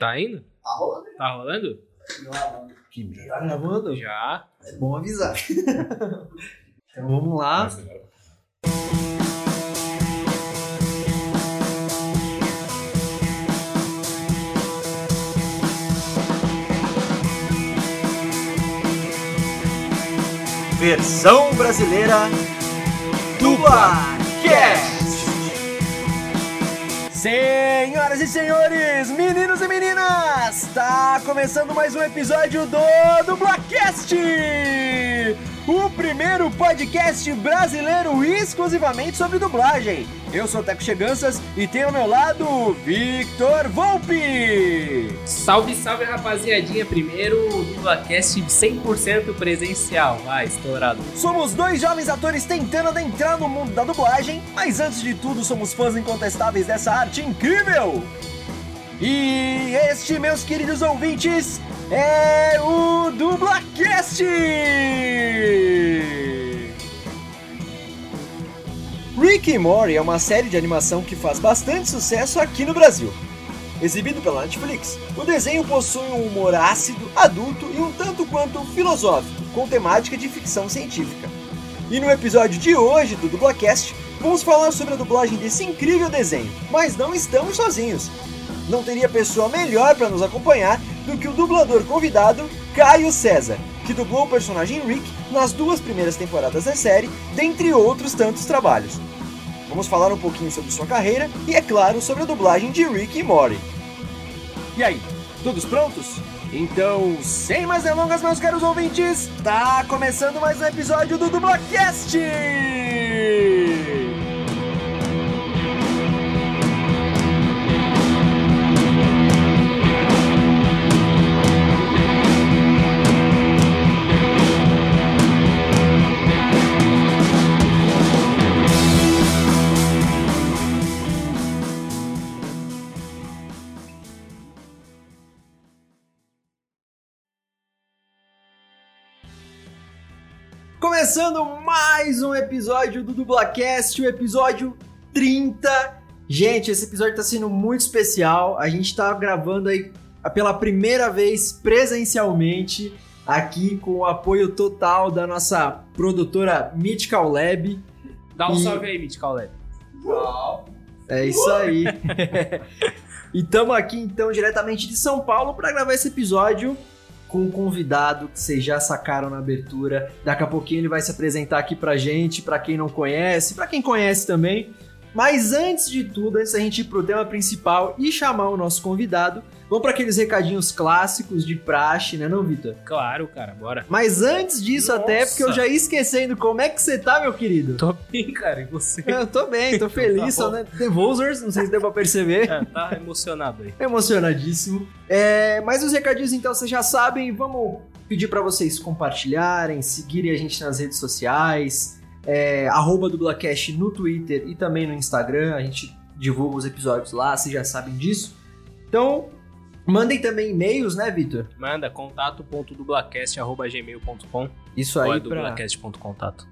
[0.00, 0.42] Tá indo?
[0.64, 1.06] Tá rolando.
[1.18, 1.78] Tá rolando?
[2.90, 3.34] Que merda.
[3.34, 3.94] Tá gravando?
[3.94, 4.46] Já.
[4.64, 5.36] É bom avisar.
[5.44, 7.68] então vamos lá.
[20.78, 22.20] Versão brasileira
[23.38, 24.99] Dublacast.
[27.20, 32.78] Senhoras e senhores, meninos e meninas, tá começando mais um episódio do
[33.26, 34.14] Dublacast,
[35.66, 40.06] o primeiro podcast brasileiro exclusivamente sobre dublagem.
[40.32, 45.10] Eu sou o Teco Cheganças e tenho ao meu lado Victor Volpe.
[45.26, 46.86] Salve, salve, rapaziadinha.
[46.86, 47.36] Primeiro
[47.74, 50.18] DublaCast 100% presencial.
[50.24, 51.02] Vai, estourado.
[51.16, 55.74] Somos dois jovens atores tentando adentrar no mundo da dublagem, mas antes de tudo somos
[55.74, 58.02] fãs incontestáveis dessa arte incrível.
[59.00, 61.58] E este, meus queridos ouvintes,
[61.90, 64.22] é o Dublacast!
[69.18, 73.10] Rick e Morty é uma série de animação que faz bastante sucesso aqui no Brasil.
[73.80, 79.42] Exibido pela Netflix, o desenho possui um humor ácido, adulto e um tanto quanto filosófico,
[79.54, 81.26] com temática de ficção científica.
[81.90, 86.52] E no episódio de hoje do Dublacast, vamos falar sobre a dublagem desse incrível desenho,
[86.70, 88.10] mas não estamos sozinhos.
[88.70, 93.92] Não teria pessoa melhor para nos acompanhar do que o dublador convidado Caio César, que
[93.92, 99.00] dublou o personagem Rick nas duas primeiras temporadas da série, dentre outros tantos trabalhos.
[99.68, 103.18] Vamos falar um pouquinho sobre sua carreira e, é claro, sobre a dublagem de Rick
[103.18, 103.58] e Morty.
[104.76, 105.00] E aí,
[105.42, 106.18] todos prontos?
[106.52, 112.16] Então, sem mais delongas, meus caros ouvintes, tá começando mais um episódio do Dublacast!
[141.12, 144.76] Começando mais um episódio do Dublacast, o episódio
[145.12, 145.68] 30.
[146.28, 148.56] Gente, esse episódio tá sendo muito especial.
[148.56, 149.90] A gente tá gravando aí
[150.32, 152.94] pela primeira vez presencialmente,
[153.26, 157.82] aqui com o apoio total da nossa produtora Mythical Lab.
[158.36, 159.50] Dá um E- salve aí, Mythical Lab.
[161.08, 161.86] É isso aí.
[163.34, 166.78] e estamos aqui então diretamente de São Paulo para gravar esse episódio
[167.30, 170.10] com um convidado que vocês já sacaram na abertura.
[170.24, 173.66] Daqui a pouquinho ele vai se apresentar aqui pra gente, pra quem não conhece, pra
[173.66, 174.70] quem conhece também.
[175.14, 178.80] Mas antes de tudo, antes da gente ir pro tema principal e chamar o nosso
[178.82, 182.74] convidado, vamos para aqueles recadinhos clássicos de praxe, né, não, Vitor?
[182.84, 183.84] Claro, cara, bora.
[183.88, 185.30] Mas antes disso, até Nossa.
[185.30, 187.76] porque eu já ia esquecendo como é que você tá, meu querido.
[187.76, 189.02] Tô bem, cara, e você?
[189.06, 190.64] Eu tô bem, tô feliz, Tá só, né?
[190.78, 192.50] Devolvers, não sei se deu pra perceber.
[192.50, 193.74] É, tá emocionado aí.
[193.80, 194.88] emocionadíssimo.
[195.08, 200.36] É, mas os recadinhos então vocês já sabem, vamos pedir para vocês compartilharem, seguirem a
[200.36, 205.96] gente nas redes sociais, é, arroba dublacast no Twitter e também no Instagram, a gente
[206.16, 208.36] divulga os episódios lá, vocês já sabem disso.
[208.88, 209.28] Então,
[209.86, 211.46] mandem também e-mails, né, Vitor?
[211.58, 215.36] Manda contato.dublacast.gmail.com Isso ou aí é pra...
[215.36, 216.46] dublacast.contato.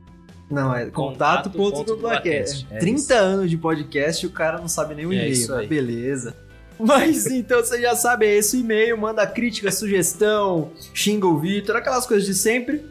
[0.50, 2.66] Não, é Contato ponto contato.dublacast.
[2.70, 3.12] é 30 isso.
[3.12, 6.34] anos de podcast e o cara não sabe nem o É e-mail, beleza.
[6.78, 12.06] Mas então você já sabe, é esse e-mail, manda crítica, sugestão, xinga o Vitor, aquelas
[12.06, 12.82] coisas de sempre.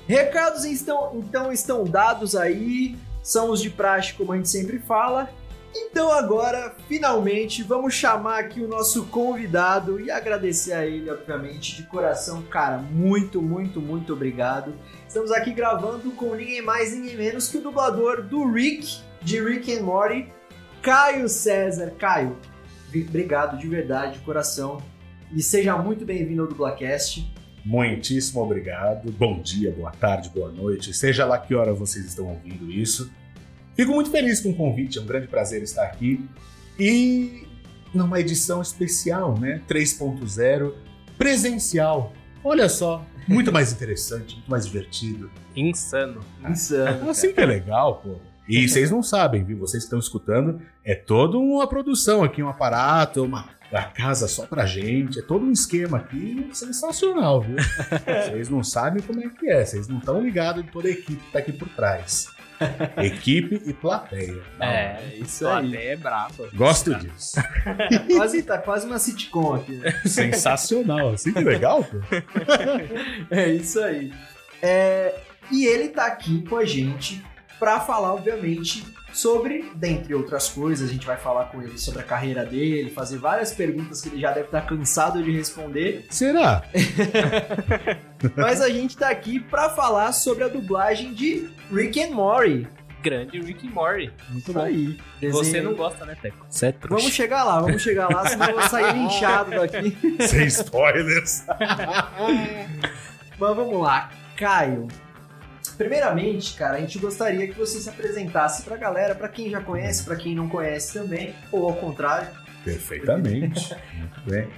[0.06, 5.29] Recados estão, então estão dados aí, são os de praxe, como a gente sempre fala.
[5.76, 11.82] Então agora, finalmente, vamos chamar aqui o nosso convidado e agradecer a ele, obviamente, de
[11.82, 14.73] coração, cara, muito, muito, muito obrigado.
[15.06, 19.76] Estamos aqui gravando com ninguém mais, ninguém menos que o dublador do Rick, de Rick
[19.76, 20.29] and Morty,
[20.81, 21.93] Caio César.
[21.99, 22.37] Caio,
[22.88, 24.81] obrigado de verdade, de coração.
[25.32, 27.29] E seja muito bem-vindo ao Dublacast.
[27.65, 29.11] Muitíssimo obrigado.
[29.11, 30.94] Bom dia, boa tarde, boa noite.
[30.94, 33.11] Seja lá que hora vocês estão ouvindo isso.
[33.75, 36.25] Fico muito feliz com o convite, é um grande prazer estar aqui.
[36.79, 37.47] E
[37.93, 39.62] numa edição especial, né?
[39.69, 40.73] 3.0,
[41.17, 42.12] presencial.
[42.43, 45.31] Olha só, muito mais interessante, muito mais divertido.
[45.56, 46.21] Insano.
[46.49, 47.11] Insano.
[47.11, 48.17] Assim que é legal, pô.
[48.47, 49.59] E vocês não sabem, viu?
[49.59, 54.47] Vocês que estão escutando, é toda uma produção aqui, um aparato, uma a casa só
[54.47, 57.56] pra gente, é todo um esquema aqui sensacional, viu?
[58.06, 61.17] Vocês não sabem como é que é, vocês não estão ligados em toda a equipe
[61.17, 62.29] que tá aqui por trás.
[63.03, 64.43] Equipe e plateia.
[64.61, 65.71] É, isso aí.
[65.71, 66.49] Plateia é brava.
[66.55, 67.37] Gosto disso.
[68.17, 69.73] quase, tá quase uma sitcom aqui.
[69.73, 69.91] Né?
[70.05, 71.99] Sensacional, assim que legal, pô.
[73.31, 74.12] É isso aí.
[74.62, 75.15] É,
[75.51, 77.25] e ele tá aqui com a gente
[77.59, 82.05] para falar, obviamente, sobre, dentre outras coisas, a gente vai falar com ele sobre a
[82.05, 86.06] carreira dele, fazer várias perguntas que ele já deve estar cansado de responder.
[86.11, 86.64] Será?
[88.37, 92.66] Mas a gente tá aqui para falar sobre a dublagem de Rick and Morty.
[93.02, 94.11] Grande Rick and Morty.
[94.31, 94.61] Muito bom.
[94.61, 94.99] Aí.
[95.20, 95.44] Desenho...
[95.44, 96.46] Você não gosta, né, Teco?
[96.49, 99.96] Você é Vamos chegar lá, vamos chegar lá, senão eu vou sair linchado daqui.
[100.26, 101.44] Sem spoilers.
[103.38, 104.11] Mas vamos lá.
[104.37, 104.88] Caio,
[105.76, 110.05] Primeiramente, cara, a gente gostaria que você se apresentasse pra galera, pra quem já conhece,
[110.05, 112.28] pra quem não conhece também, ou ao contrário.
[112.64, 113.75] Perfeitamente.
[113.94, 114.49] Muito bem.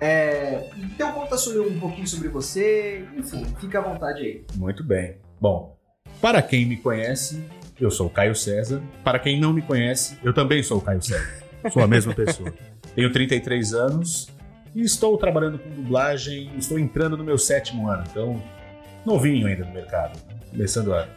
[0.00, 4.44] É, então conta sobre um pouquinho sobre você, enfim, fica à vontade aí.
[4.56, 5.16] Muito bem.
[5.40, 5.76] Bom,
[6.20, 7.44] para quem me conhece,
[7.80, 8.82] eu sou o Caio César.
[9.04, 11.42] Para quem não me conhece, eu também sou o Caio César.
[11.70, 12.52] Sou a mesma pessoa.
[12.96, 14.28] Tenho 33 anos
[14.74, 18.42] e estou trabalhando com dublagem, estou entrando no meu sétimo ano, então
[19.06, 20.18] novinho ainda no mercado
[20.52, 21.08] começando a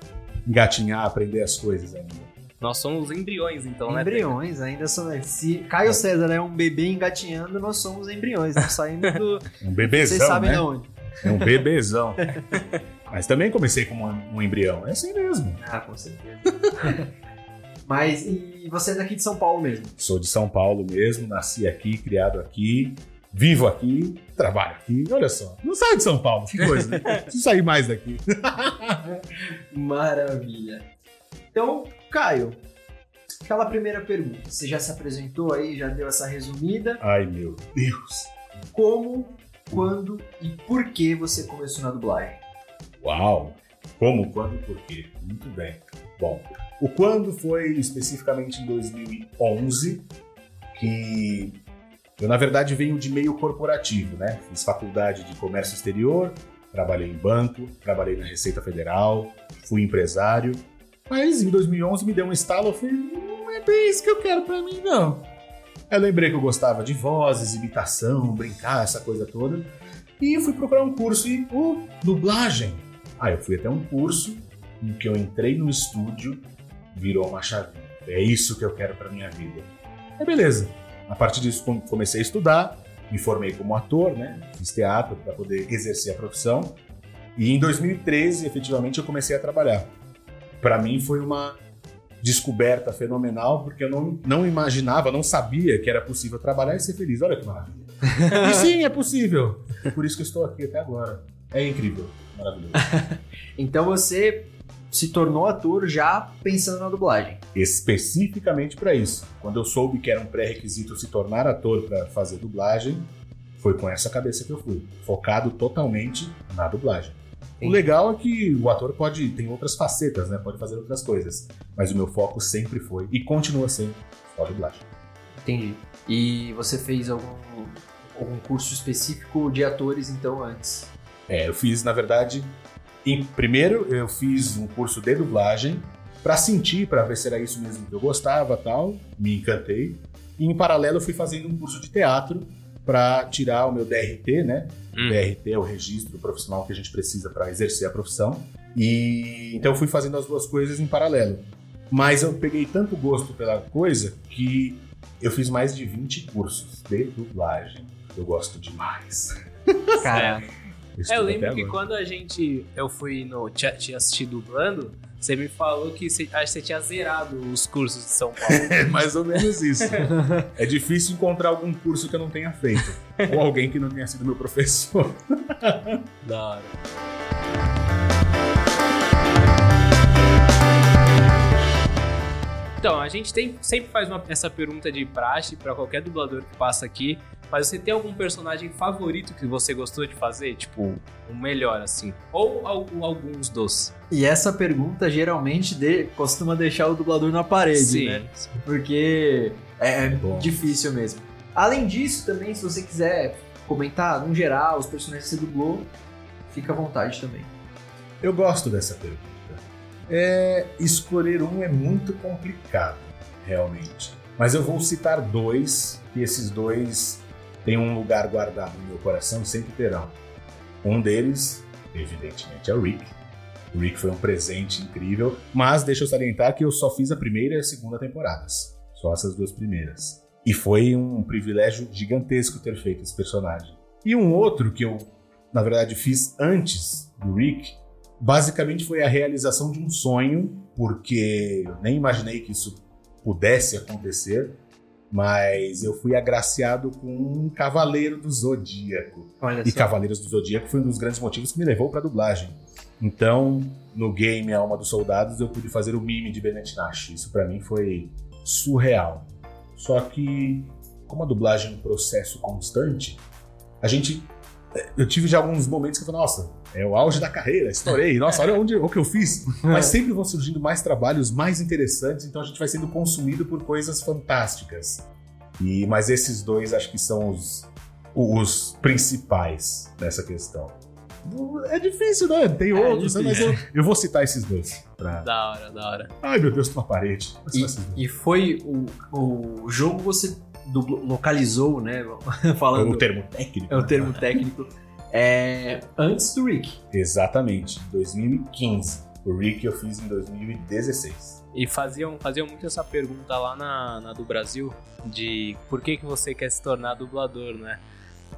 [0.48, 2.26] engatinhar, aprender as coisas ainda.
[2.60, 4.02] Nós somos embriões, então, né?
[4.02, 5.26] Embriões, ainda somos.
[5.26, 9.40] Se Caio César é um bebê engatinhando, nós somos embriões, nós saímos do.
[9.62, 10.18] Um bebezão.
[10.18, 10.56] Vocês sabem né?
[10.56, 10.90] de onde?
[11.24, 12.16] É um bebezão.
[13.12, 14.88] Mas também comecei como um embrião.
[14.88, 15.56] É assim mesmo.
[15.68, 16.40] Ah, com certeza.
[17.88, 19.86] Mas e você é daqui de São Paulo mesmo?
[19.96, 22.96] Sou de São Paulo mesmo, nasci aqui, criado aqui
[23.36, 25.58] vivo aqui, trabalho aqui, olha só.
[25.64, 27.00] Não sai de São Paulo, que coisa, né?
[27.22, 28.18] Preciso sair mais daqui.
[29.74, 30.84] Maravilha.
[31.50, 32.52] Então, Caio,
[33.42, 34.50] aquela primeira pergunta.
[34.50, 36.98] Você já se apresentou aí, já deu essa resumida.
[37.02, 38.28] Ai, meu Deus.
[38.72, 39.26] Como,
[39.70, 42.38] quando e por que você começou na dublagem?
[43.04, 43.54] Uau!
[44.00, 45.06] Como, quando e por quê?
[45.22, 45.76] Muito bem.
[46.20, 46.42] Bom,
[46.81, 50.02] o quando foi especificamente em 2011,
[50.80, 51.54] que
[52.20, 54.40] eu, na verdade, venho de meio corporativo, né?
[54.50, 56.32] Fiz faculdade de comércio exterior,
[56.72, 59.32] trabalhei em banco, trabalhei na Receita Federal,
[59.68, 60.54] fui empresário.
[61.10, 64.22] Mas em 2011 me deu um estalo, eu falei, não é bem isso que eu
[64.22, 65.22] quero para mim, não.
[65.92, 69.64] Eu lembrei que eu gostava de vozes, imitação, brincar, essa coisa toda.
[70.22, 72.74] E fui procurar um curso e, oh, dublagem.
[73.20, 74.36] Aí eu fui até um curso
[74.82, 76.42] em que eu entrei no estúdio,
[76.96, 77.84] virou uma chavinha.
[78.08, 79.62] É isso que eu quero para minha vida.
[80.20, 80.70] É beleza.
[81.10, 82.78] A partir disso, comecei a estudar,
[83.12, 84.40] me formei como ator, né?
[84.57, 86.75] Fiz teatro para poder exercer a profissão.
[87.38, 89.86] E em 2013, efetivamente, eu comecei a trabalhar.
[90.62, 91.56] Para mim foi uma
[92.22, 96.94] descoberta fenomenal, porque eu não, não imaginava, não sabia que era possível trabalhar e ser
[96.94, 97.21] feliz.
[97.21, 97.76] Olha que maravilha.
[98.50, 99.64] e sim, é possível.
[99.94, 101.24] Por isso que eu estou aqui até agora.
[101.54, 102.74] É incrível, maravilhoso.
[103.57, 104.45] então você
[104.95, 107.37] se tornou ator já pensando na dublagem.
[107.54, 109.28] Especificamente para isso.
[109.42, 113.04] Quando eu soube que era um pré-requisito se tornar ator para fazer dublagem,
[113.59, 117.11] foi com essa cabeça que eu fui, focado totalmente na dublagem.
[117.61, 120.37] O legal é que o ator pode tem outras facetas, né?
[120.37, 123.94] Pode fazer outras coisas, mas o meu foco sempre foi e continua sendo
[124.35, 124.81] só dublagem.
[125.42, 125.73] Entendi.
[126.07, 127.35] E você fez algum,
[128.19, 130.87] algum curso específico de atores então antes?
[131.28, 132.44] É, eu fiz na verdade
[133.06, 135.81] e, primeiro, eu fiz um curso de dublagem
[136.24, 138.95] para sentir, para ver se era isso mesmo que eu gostava tal.
[139.18, 139.95] Me encantei.
[140.40, 142.47] E, em paralelo, eu fui fazendo um curso de teatro
[142.85, 144.68] para tirar o meu DRT, né?
[144.95, 145.09] Hum.
[145.09, 148.42] DRT é o registro profissional que a gente precisa para exercer a profissão.
[148.76, 151.40] E então eu fui fazendo as duas coisas em paralelo.
[151.90, 154.78] Mas eu peguei tanto gosto pela coisa que
[155.21, 157.85] eu fiz mais de 20 cursos de dublagem.
[158.18, 159.35] Eu gosto demais.
[160.04, 160.44] Cara,
[161.09, 162.66] é, eu lembro que quando a gente.
[162.75, 163.49] Eu fui no.
[163.49, 168.04] Te, te dublando, Você me falou que você, acho que você tinha zerado os cursos
[168.04, 168.64] de São Paulo.
[168.69, 169.83] É mais ou menos isso.
[170.57, 172.95] é difícil encontrar algum curso que eu não tenha feito.
[173.33, 175.14] Ou alguém que não tenha sido meu professor.
[176.25, 176.61] da hora.
[182.85, 186.56] Então, a gente tem, sempre faz uma, essa pergunta de praxe para qualquer dublador que
[186.56, 187.18] passa aqui.
[187.52, 190.56] Mas você tem algum personagem favorito que você gostou de fazer?
[190.56, 190.99] Tipo, o
[191.31, 192.14] um melhor, assim?
[192.31, 193.94] Ou, ou, alguns dos?
[194.11, 198.09] E essa pergunta geralmente de, costuma deixar o dublador na parede, Sim.
[198.09, 198.23] né?
[198.64, 200.40] Porque é Bom.
[200.40, 201.21] difícil mesmo.
[201.54, 203.37] Além disso, também, se você quiser
[203.68, 205.81] comentar, no geral, os personagens que você dublou,
[206.52, 207.45] fica à vontade também.
[208.21, 209.21] Eu gosto dessa pergunta.
[210.09, 212.97] É, escolher um é muito complicado,
[213.45, 214.14] realmente.
[214.37, 217.19] Mas eu vou citar dois, e esses dois
[217.66, 220.10] têm um lugar guardado no meu coração e sempre terão.
[220.84, 223.04] Um deles, evidentemente, é o Rick.
[223.74, 227.18] O Rick foi um presente incrível, mas deixa eu salientar que eu só fiz a
[227.18, 228.78] primeira e a segunda temporadas.
[228.94, 230.24] Só essas duas primeiras.
[230.45, 233.76] E foi um privilégio gigantesco ter feito esse personagem.
[234.06, 234.98] E um outro que eu,
[235.52, 237.74] na verdade, fiz antes do Rick
[238.19, 242.76] basicamente foi a realização de um sonho, porque eu nem imaginei que isso
[243.24, 244.52] pudesse acontecer,
[245.16, 249.26] mas eu fui agraciado com um Cavaleiro do Zodíaco.
[249.42, 249.78] Olha e só.
[249.78, 252.50] Cavaleiros do Zodíaco foi um dos grandes motivos que me levou para dublagem.
[253.02, 253.64] Então,
[253.95, 257.12] no game A Alma dos Soldados, eu pude fazer o mime de Bennett Nash.
[257.12, 258.12] Isso para mim foi
[258.44, 259.26] surreal.
[259.78, 260.66] Só que,
[261.07, 263.18] como a dublagem é um processo constante,
[263.81, 264.22] a gente.
[264.98, 268.20] Eu tive já alguns momentos que eu falei, nossa, é o auge da carreira, estourei,
[268.20, 269.46] nossa, olha onde, o que eu fiz.
[269.64, 273.64] Mas sempre vão surgindo mais trabalhos mais interessantes, então a gente vai sendo consumido por
[273.64, 275.08] coisas fantásticas.
[275.62, 277.66] E, mas esses dois acho que são os,
[278.14, 280.68] os principais nessa questão.
[281.70, 282.48] É difícil, né?
[282.50, 283.22] Tem É outros, né?
[283.24, 284.84] mas eu, eu vou citar esses dois.
[284.98, 285.22] Pra...
[285.22, 286.10] Da hora, da hora.
[286.22, 287.36] Ai meu Deus, tô na parede.
[287.54, 288.86] E, e foi o,
[289.64, 290.36] o jogo você
[290.74, 292.06] localizou, né?
[292.60, 292.92] Falando.
[292.92, 293.74] o termo técnico.
[293.74, 293.88] É o né?
[293.88, 294.68] termo técnico.
[295.12, 296.80] É, antes do Rick.
[296.94, 299.04] Exatamente, 2015.
[299.26, 301.44] O Rick eu fiz em 2016.
[301.56, 304.74] E faziam, faziam muito essa pergunta lá na, na do Brasil,
[305.06, 307.80] de por que, que você quer se tornar dublador, né?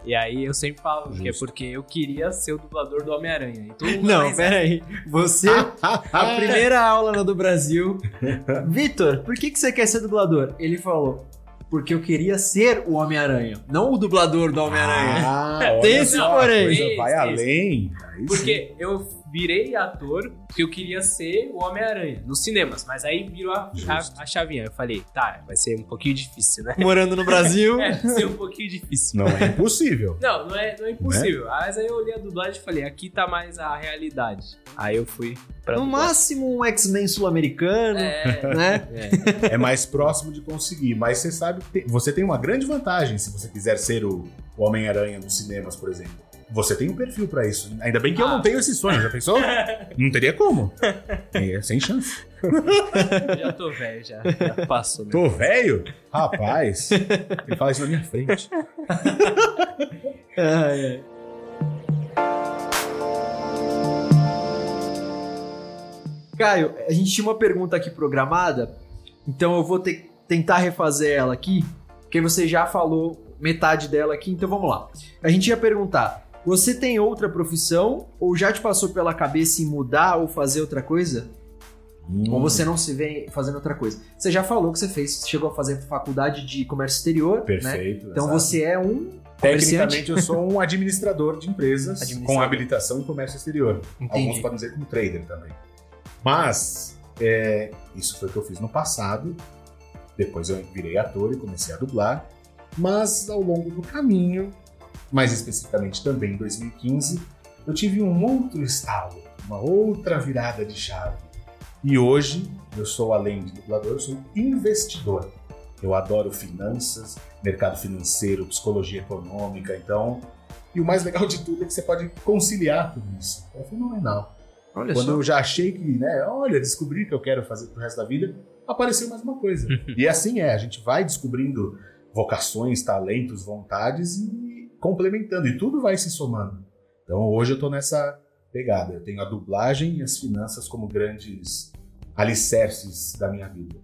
[0.05, 1.45] E aí eu sempre falo que é Justo.
[1.45, 3.75] porque eu queria ser o dublador do Homem-Aranha.
[4.01, 4.81] Não, mas pera aí.
[5.07, 5.49] Você,
[5.81, 5.97] a
[6.37, 7.97] primeira aula lá do Brasil.
[8.67, 10.53] Vitor, por que, que você quer ser dublador?
[10.59, 11.27] Ele falou,
[11.69, 15.23] porque eu queria ser o Homem-Aranha, não o dublador do Homem-Aranha.
[15.25, 16.65] Ah, Tem olha esse porém.
[16.65, 17.91] coisa vai Esse, além.
[18.17, 18.25] Aí sim.
[18.27, 23.53] Porque eu virei ator porque eu queria ser o Homem-Aranha nos cinemas, mas aí virou
[23.53, 24.63] a, a, a chavinha.
[24.65, 26.75] Eu falei, tá, vai ser um pouquinho difícil, né?
[26.77, 27.77] Morando no Brasil.
[27.87, 29.19] É, vai ser um pouquinho difícil.
[29.19, 30.17] Não é impossível.
[30.21, 31.45] Não, não é, não é impossível.
[31.45, 34.45] Mas aí eu olhei a dublagem e falei, aqui tá mais a realidade.
[34.75, 36.07] Aí eu fui pra No dublagem.
[36.07, 38.87] máximo um X-Men sul-americano, É, né?
[39.49, 39.53] é.
[39.53, 40.95] É mais próximo de conseguir.
[40.95, 44.25] Mas você sabe que tem- você tem uma grande vantagem se você quiser ser o
[44.57, 46.15] o Homem-Aranha nos cinemas, por exemplo.
[46.49, 47.75] Você tem um perfil pra isso.
[47.81, 48.35] Ainda bem que eu Ah.
[48.35, 49.01] não tenho esse sonho.
[49.01, 49.37] Já pensou?
[49.97, 50.71] Não teria como.
[51.33, 52.25] É, sem chance.
[53.39, 54.21] Já tô velho, já.
[54.23, 55.05] Já passou.
[55.05, 55.11] Né?
[55.11, 55.83] Tô velho?
[56.13, 56.89] Rapaz.
[56.91, 58.49] Ele fala isso na minha frente.
[60.37, 61.03] Ai, ai.
[66.37, 68.77] Caio, a gente tinha uma pergunta aqui programada,
[69.27, 71.65] então eu vou ter- tentar refazer ela aqui,
[72.01, 74.87] porque você já falou metade dela aqui, então vamos lá.
[75.23, 79.65] A gente ia perguntar: você tem outra profissão ou já te passou pela cabeça em
[79.65, 81.29] mudar ou fazer outra coisa?
[82.31, 83.99] Ou você não se vê fazendo outra coisa?
[84.17, 87.45] Você já falou que você fez, chegou a fazer faculdade de comércio exterior, né?
[87.45, 88.07] Perfeito.
[88.11, 88.39] Então exato.
[88.39, 89.19] você é um.
[89.41, 92.37] Tecnicamente, eu sou um administrador de empresas Administrador.
[92.37, 93.81] com habilitação em comércio exterior.
[93.99, 94.27] Entendi.
[94.27, 95.51] Alguns podem dizer como trader também.
[96.23, 99.35] Mas, é, isso foi o que eu fiz no passado.
[100.17, 102.25] Depois eu virei ator e comecei a dublar.
[102.77, 104.51] Mas, ao longo do caminho,
[105.11, 107.21] mais especificamente também em 2015,
[107.65, 111.17] eu tive um outro estalo, uma outra virada de chave.
[111.83, 115.31] E hoje, eu sou, além de dublador, eu sou investidor.
[115.81, 120.21] Eu adoro finanças, mercado financeiro, psicologia econômica, então.
[120.73, 123.45] E o mais legal de tudo é que você pode conciliar tudo isso.
[123.55, 124.35] É fenomenal.
[124.73, 125.11] Olha Quando só.
[125.11, 128.05] eu já achei que, né, olha, descobri o que eu quero fazer pro resto da
[128.05, 128.35] vida,
[128.67, 129.67] apareceu mais uma coisa.
[129.97, 131.79] e assim é, a gente vai descobrindo
[132.13, 134.46] vocações, talentos, vontades e
[134.79, 136.65] complementando, e tudo vai se somando.
[137.03, 138.19] Então hoje eu tô nessa
[138.51, 138.93] pegada.
[138.93, 141.71] Eu tenho a dublagem e as finanças como grandes
[142.15, 143.79] alicerces da minha vida.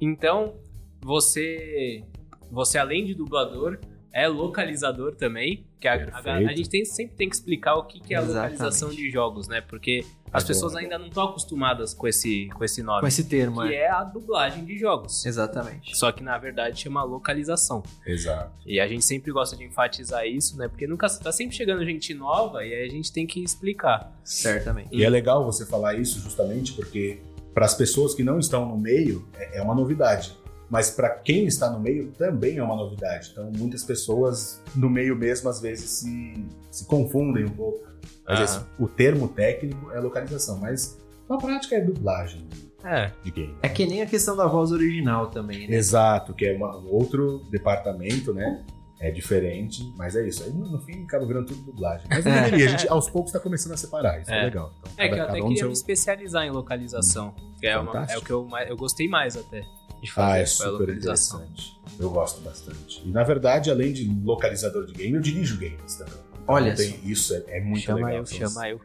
[0.00, 0.54] Então,
[1.00, 2.04] você,
[2.50, 3.78] você além de dublador,
[4.16, 5.66] é localizador também.
[5.78, 8.22] Que a, a, a gente tem, sempre tem que explicar o que, que é a
[8.22, 8.52] Exatamente.
[8.52, 9.60] localização de jogos, né?
[9.60, 13.00] Porque as É pessoas ainda não estão acostumadas com esse, com esse nome.
[13.00, 13.82] Com esse termo, que é.
[13.82, 15.26] é a dublagem de jogos.
[15.26, 15.94] Exatamente.
[15.96, 17.82] Só que na verdade chama localização.
[18.06, 18.52] Exato.
[18.64, 20.66] E a gente sempre gosta de enfatizar isso, né?
[20.66, 24.10] Porque nunca tá sempre chegando gente nova e aí a gente tem que explicar.
[24.24, 24.88] Certamente.
[24.92, 27.18] E é legal você falar isso justamente porque
[27.52, 30.34] para as pessoas que não estão no meio é é uma novidade.
[30.68, 33.30] Mas para quem está no meio também é uma novidade.
[33.32, 36.34] Então muitas pessoas no meio mesmo às vezes se,
[36.70, 37.86] se confundem um pouco.
[38.26, 38.66] Às vezes Aham.
[38.80, 42.48] o termo técnico é localização, mas na prática é dublagem
[42.84, 43.12] É.
[43.22, 43.54] de game.
[43.62, 45.76] É que nem a questão da voz original também, né?
[45.76, 48.64] Exato, que é uma- um outro departamento, né?
[48.98, 50.42] É diferente, mas é isso.
[50.42, 52.06] Aí no no fim acaba virando tudo dublagem.
[52.08, 54.44] Mas não deveria, a gente aos poucos está começando a separar, isso é, É.
[54.44, 54.72] legal.
[54.80, 57.34] Então, É que eu cada- até cada um queria no me seu- especializar em localização.
[57.60, 59.62] Que é, uma- é o que eu, eu gostei mais até
[60.02, 60.32] de fazer.
[60.32, 61.40] Ah, é a super localização.
[61.42, 61.80] interessante.
[61.98, 63.02] Eu gosto bastante.
[63.06, 66.14] E na verdade, além de localizador de game, eu dirijo games também.
[66.14, 68.12] Então, Olha tem- isso é, é muito chama legal.
[68.12, 68.80] eu, Então, chama eu.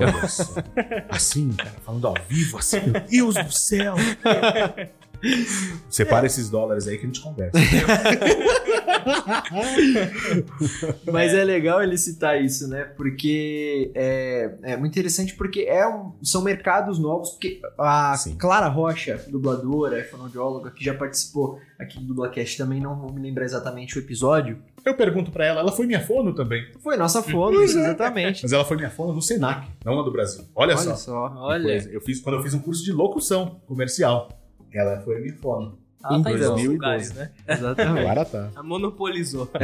[0.00, 0.54] olha só.
[1.10, 3.94] Assim, cara, falando ao vivo, assim, meu Deus do céu.
[5.88, 7.52] Separa esses dólares aí que a gente conversa.
[11.10, 12.84] Mas é legal ele citar isso, né?
[12.96, 17.30] Porque é, é muito interessante porque é um- são mercados novos.
[17.30, 18.36] Porque a Sim.
[18.36, 23.20] Clara Rocha, dubladora, é fonoaudióloga, que já participou aqui do Dublacast também, não vou me
[23.20, 24.58] lembrar exatamente o episódio.
[24.84, 26.64] Eu pergunto pra ela, ela foi minha fono também.
[26.80, 27.80] Foi nossa fono, Pois é.
[27.80, 28.42] exatamente.
[28.42, 30.44] Mas ela foi minha fono no Senac, não na do Brasil.
[30.54, 30.94] Olha, Olha só.
[30.96, 31.32] só.
[31.36, 31.88] Olha.
[31.90, 34.28] Eu fiz, quando eu fiz um curso de locução comercial,
[34.72, 35.78] ela foi minha fono.
[36.04, 36.68] Ela tá em todos os 2012.
[36.68, 37.30] lugares, né?
[37.48, 38.00] Exatamente.
[38.06, 38.50] Agora tá.
[38.54, 39.50] Ela monopolizou.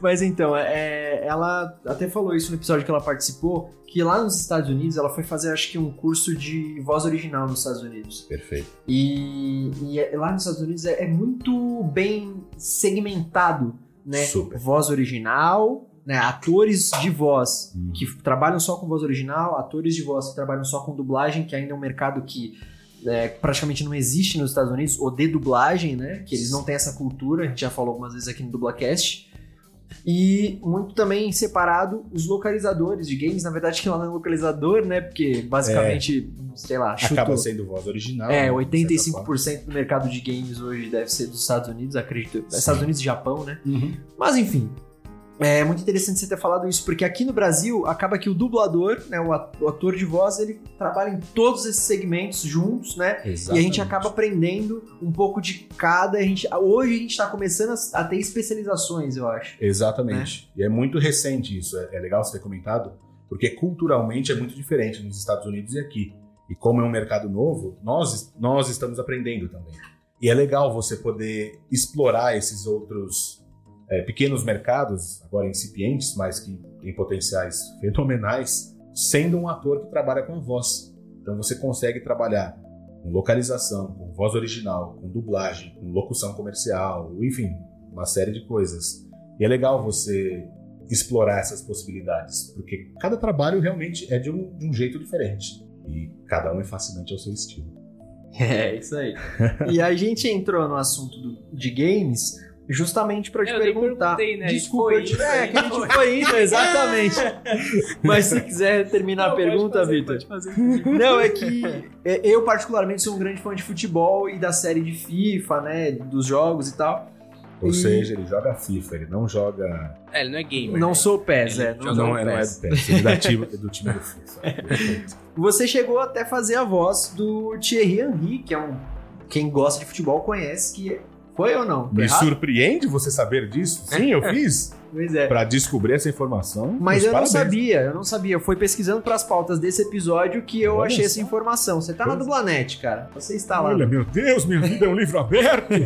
[0.00, 4.40] Mas então, é, ela até falou isso no episódio que ela participou, que lá nos
[4.40, 8.22] Estados Unidos ela foi fazer acho que um curso de voz original nos Estados Unidos.
[8.22, 8.66] Perfeito.
[8.86, 14.24] E, e é- lá nos Estados Unidos é, é muito bem segmentado, né?
[14.24, 14.58] Super.
[14.58, 16.18] Voz original, né?
[16.18, 17.90] Atores de voz Hum.
[17.94, 21.54] que trabalham só com voz original, atores de voz que trabalham só com dublagem, que
[21.56, 22.58] ainda é um mercado que
[23.06, 26.22] é, praticamente não existe nos Estados Unidos, ou de dublagem, né?
[26.26, 29.26] Que eles não têm essa cultura, a gente já falou algumas vezes aqui no Dublacast.
[30.04, 34.84] E muito também separado os localizadores de games, na verdade que lá não é localizador,
[34.84, 35.00] né?
[35.00, 37.18] Porque basicamente, sei lá, chutou.
[37.18, 38.30] Acaba sendo voz original.
[38.30, 41.96] É, né, de certa 85% do mercado de games hoje deve ser dos Estados Unidos,
[41.96, 42.44] acredito.
[42.52, 43.58] Estados Unidos e Japão, né?
[43.66, 43.94] Uhum.
[44.16, 44.70] Mas enfim,
[45.38, 49.02] é muito interessante você ter falado isso, porque aqui no Brasil acaba que o dublador,
[49.08, 53.18] né, o at- o ator de voz, ele trabalha em todos esses segmentos juntos, né?
[53.18, 53.80] E a gente Exatamente.
[53.82, 56.18] acaba aprendendo um pouco de cada.
[56.18, 59.56] A gente, hoje a gente está começando a, a ter especializações, eu acho.
[59.62, 60.50] Exatamente.
[60.56, 61.76] E é muito recente isso.
[61.78, 62.92] É, é legal você ter comentado,
[63.28, 66.14] porque culturalmente é muito diferente nos Estados Unidos e aqui.
[66.48, 69.74] E como é um mercado novo, nós, nós estamos aprendendo também.
[70.22, 73.44] E é legal você poder explorar esses outros
[73.90, 80.22] é, pequenos mercados, agora incipientes, mas que têm potenciais fenomenais, sendo um ator que trabalha
[80.22, 80.94] com voz.
[81.20, 82.56] Então você consegue trabalhar
[83.02, 87.50] com localização, com voz original, com dublagem, com locução comercial, enfim,
[87.92, 89.04] uma série de coisas.
[89.38, 90.48] E é legal você
[90.88, 95.64] explorar essas possibilidades, porque cada trabalho realmente é de um, de um jeito diferente.
[95.88, 97.74] E cada um é fascinante ao seu estilo.
[98.38, 99.14] É, isso aí.
[99.70, 102.34] e a gente entrou no assunto do- de games
[102.68, 104.16] justamente pra te Eu nem perguntar.
[104.16, 104.46] perguntei, né?
[104.46, 107.16] A Desculpa, foi eu te- indo, é, a que a gente gente foi indo, exatamente.
[108.02, 110.18] Mas se quiser terminar a Não, pode pergunta, Vitor.
[110.84, 111.62] Não, é que
[112.04, 115.92] é, eu particularmente sou um grande fã de futebol e da série de FIFA, né,
[115.92, 117.12] dos jogos e tal.
[117.62, 119.96] Ou E- seja, ele joga FIFA, ele não joga.
[120.12, 120.78] É, ele não é gamer.
[120.78, 120.94] Não né?
[120.94, 122.56] sou PES, Ele é, não, Não, é, não é PES.
[122.56, 125.06] do PES, ele é da time- do time do FIFA.
[125.36, 128.76] Você chegou até a fazer a voz do Thierry Henry, que é um
[129.28, 131.00] quem gosta de futebol conhece que
[131.36, 131.88] foi ou não?
[131.92, 132.18] Me errado?
[132.24, 133.82] surpreende você saber disso?
[133.86, 134.74] Sim, eu fiz.
[134.92, 135.26] Pois é.
[135.26, 136.74] Pra descobrir essa informação.
[136.80, 137.34] Mas eu parabéns.
[137.34, 138.34] não sabia, eu não sabia.
[138.36, 141.80] Eu fui pesquisando pras pautas desse episódio que eu Olha achei essa informação.
[141.80, 143.10] Você tá na Pois- Dublanet, cara.
[143.14, 143.70] Você está lá.
[143.70, 145.68] Olha, meu Deus, minha vida é um livro aberto.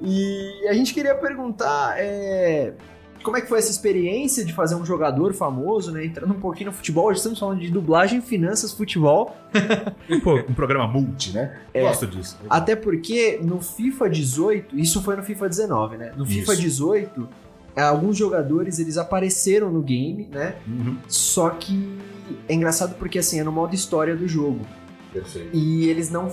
[0.00, 2.72] E a gente queria perguntar é,
[3.22, 6.04] como é que foi essa experiência de fazer um jogador famoso, né?
[6.04, 7.06] Entrando um pouquinho no futebol.
[7.06, 9.36] Hoje estamos falando de dublagem, finanças, futebol.
[10.22, 11.58] Pô, um programa multi, né?
[11.72, 11.82] É.
[11.82, 12.38] Gosto disso.
[12.48, 16.12] Até porque no FIFA 18, isso foi no FIFA 19, né?
[16.16, 16.62] No FIFA Isso.
[16.62, 17.28] 18,
[17.76, 20.56] alguns jogadores eles apareceram no game, né?
[20.66, 20.96] Uhum.
[21.06, 21.98] Só que
[22.48, 24.60] é engraçado porque assim, é no modo história do jogo.
[25.12, 25.56] Perfeito.
[25.56, 26.30] E eles não.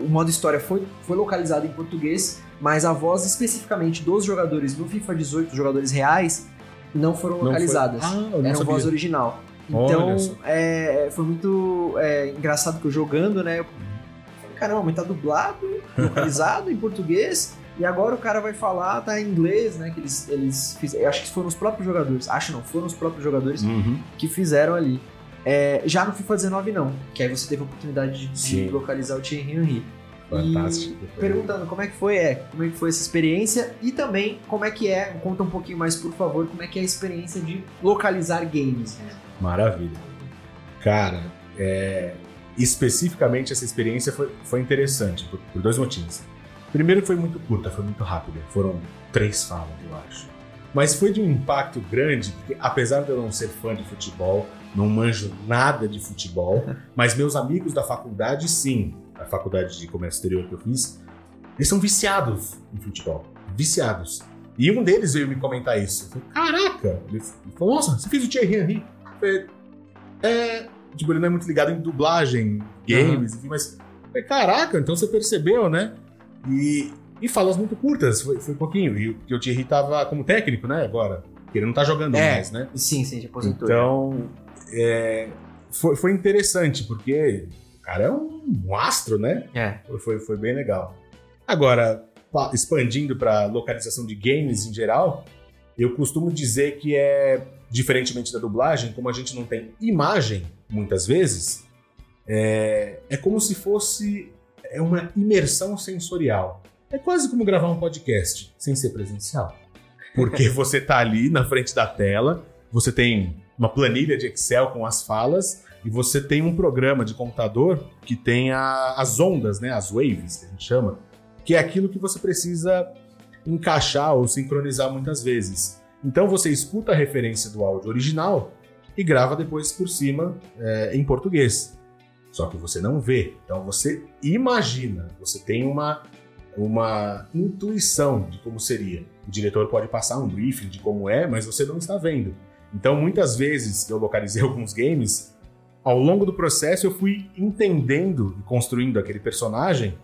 [0.00, 4.86] O modo história foi, foi localizado em português, mas a voz especificamente dos jogadores no
[4.88, 6.46] FIFA 18, os jogadores reais,
[6.94, 8.00] não foram Não foi- localizadas.
[8.04, 8.64] Ah, não Eram sabia.
[8.72, 9.40] voz original.
[9.68, 10.14] Então,
[10.44, 13.58] é, foi muito é, engraçado que eu jogando, né?
[13.58, 15.66] Eu falei, caramba, mas tá dublado,
[15.98, 17.54] localizado em português.
[17.78, 19.90] E agora o cara vai falar, tá em inglês, né?
[19.90, 21.08] Que eles, eles fizeram.
[21.08, 22.28] Acho que foram os próprios jogadores.
[22.28, 23.98] Acho não, foram os próprios jogadores Uhum.
[24.16, 24.98] que fizeram ali.
[25.44, 29.16] É, já no FIFA 19 não, que aí você teve a oportunidade de, de localizar
[29.16, 29.84] o Thierry Henry.
[30.28, 30.96] Fantástico.
[31.02, 34.40] E perguntando como é que foi, é, como é que foi essa experiência e também
[34.48, 36.84] como é que é, conta um pouquinho mais por favor, como é que é a
[36.84, 38.98] experiência de localizar games.
[39.40, 39.98] Maravilha.
[40.82, 41.22] Cara,
[41.58, 42.14] é,
[42.58, 46.22] especificamente essa experiência foi, foi interessante por, por dois motivos.
[46.72, 48.40] Primeiro foi muito curta, foi muito rápida.
[48.50, 48.80] Foram
[49.12, 50.28] três falas, eu acho.
[50.74, 54.46] Mas foi de um impacto grande, porque apesar de eu não ser fã de futebol,
[54.74, 60.18] não manjo nada de futebol, mas meus amigos da faculdade, sim, a faculdade de comércio
[60.18, 61.00] exterior que eu fiz,
[61.56, 63.24] eles são viciados em futebol.
[63.56, 64.22] Viciados.
[64.58, 66.10] E um deles veio me comentar isso.
[66.14, 66.28] Eu falei,
[66.62, 67.02] caraca!
[67.08, 67.20] Ele
[67.58, 68.84] falou, nossa, você fez o Thierry Henry?
[69.04, 69.46] Eu falei,
[70.22, 70.68] é.
[70.96, 73.74] Tipo, ele não é muito ligado em dublagem, games, enfim, mas.
[73.78, 75.92] eu falei, caraca, então você percebeu, né?
[76.48, 78.96] E, e falas muito curtas, foi, foi pouquinho.
[78.96, 81.22] E o- Thierry tava como técnico, né, agora.
[81.54, 82.34] Ele não tá jogando É.
[82.36, 82.68] mais, né?
[82.74, 83.66] Sim, sim, já aposentou.
[83.68, 84.28] Então,
[84.72, 85.28] é,
[85.70, 87.46] foi, foi interessante, porque
[87.86, 89.48] cara é um, astro, né?
[89.54, 89.78] É.
[89.98, 90.94] Foi- Foi, bem legal.
[91.46, 95.24] Agora, pa- expandindo para localização de games em geral,
[95.78, 101.06] eu costumo dizer que é, diferentemente da dublagem, como a gente não tem imagem, muitas
[101.06, 101.64] vezes,
[102.26, 104.32] é, é como se fosse
[104.68, 106.60] é uma imersão sensorial.
[106.90, 109.56] É quase como gravar um podcast, sem ser presencial.
[110.14, 114.84] Porque você tá ali na frente da tela, você tem uma planilha de Excel com
[114.84, 119.70] as falas, e você tem um programa de computador que tem a- as ondas, né,
[119.70, 120.98] as waves, que a gente chama,
[121.44, 122.92] que é aquilo que você precisa
[123.46, 125.80] encaixar ou sincronizar muitas vezes.
[126.04, 128.52] Então você escuta a referência do áudio original
[128.96, 131.78] e grava depois por cima é, em português.
[132.32, 133.34] Só que você não vê.
[133.44, 136.02] Então você imagina, você tem uma,
[136.56, 139.06] uma intuição de como seria.
[139.26, 142.34] O diretor pode passar um briefing de como é, mas você não está vendo.
[142.74, 145.35] Então muitas vezes eu localizei alguns games,
[145.86, 149.96] ao longo do processo eu fui entendendo e construindo aquele personagem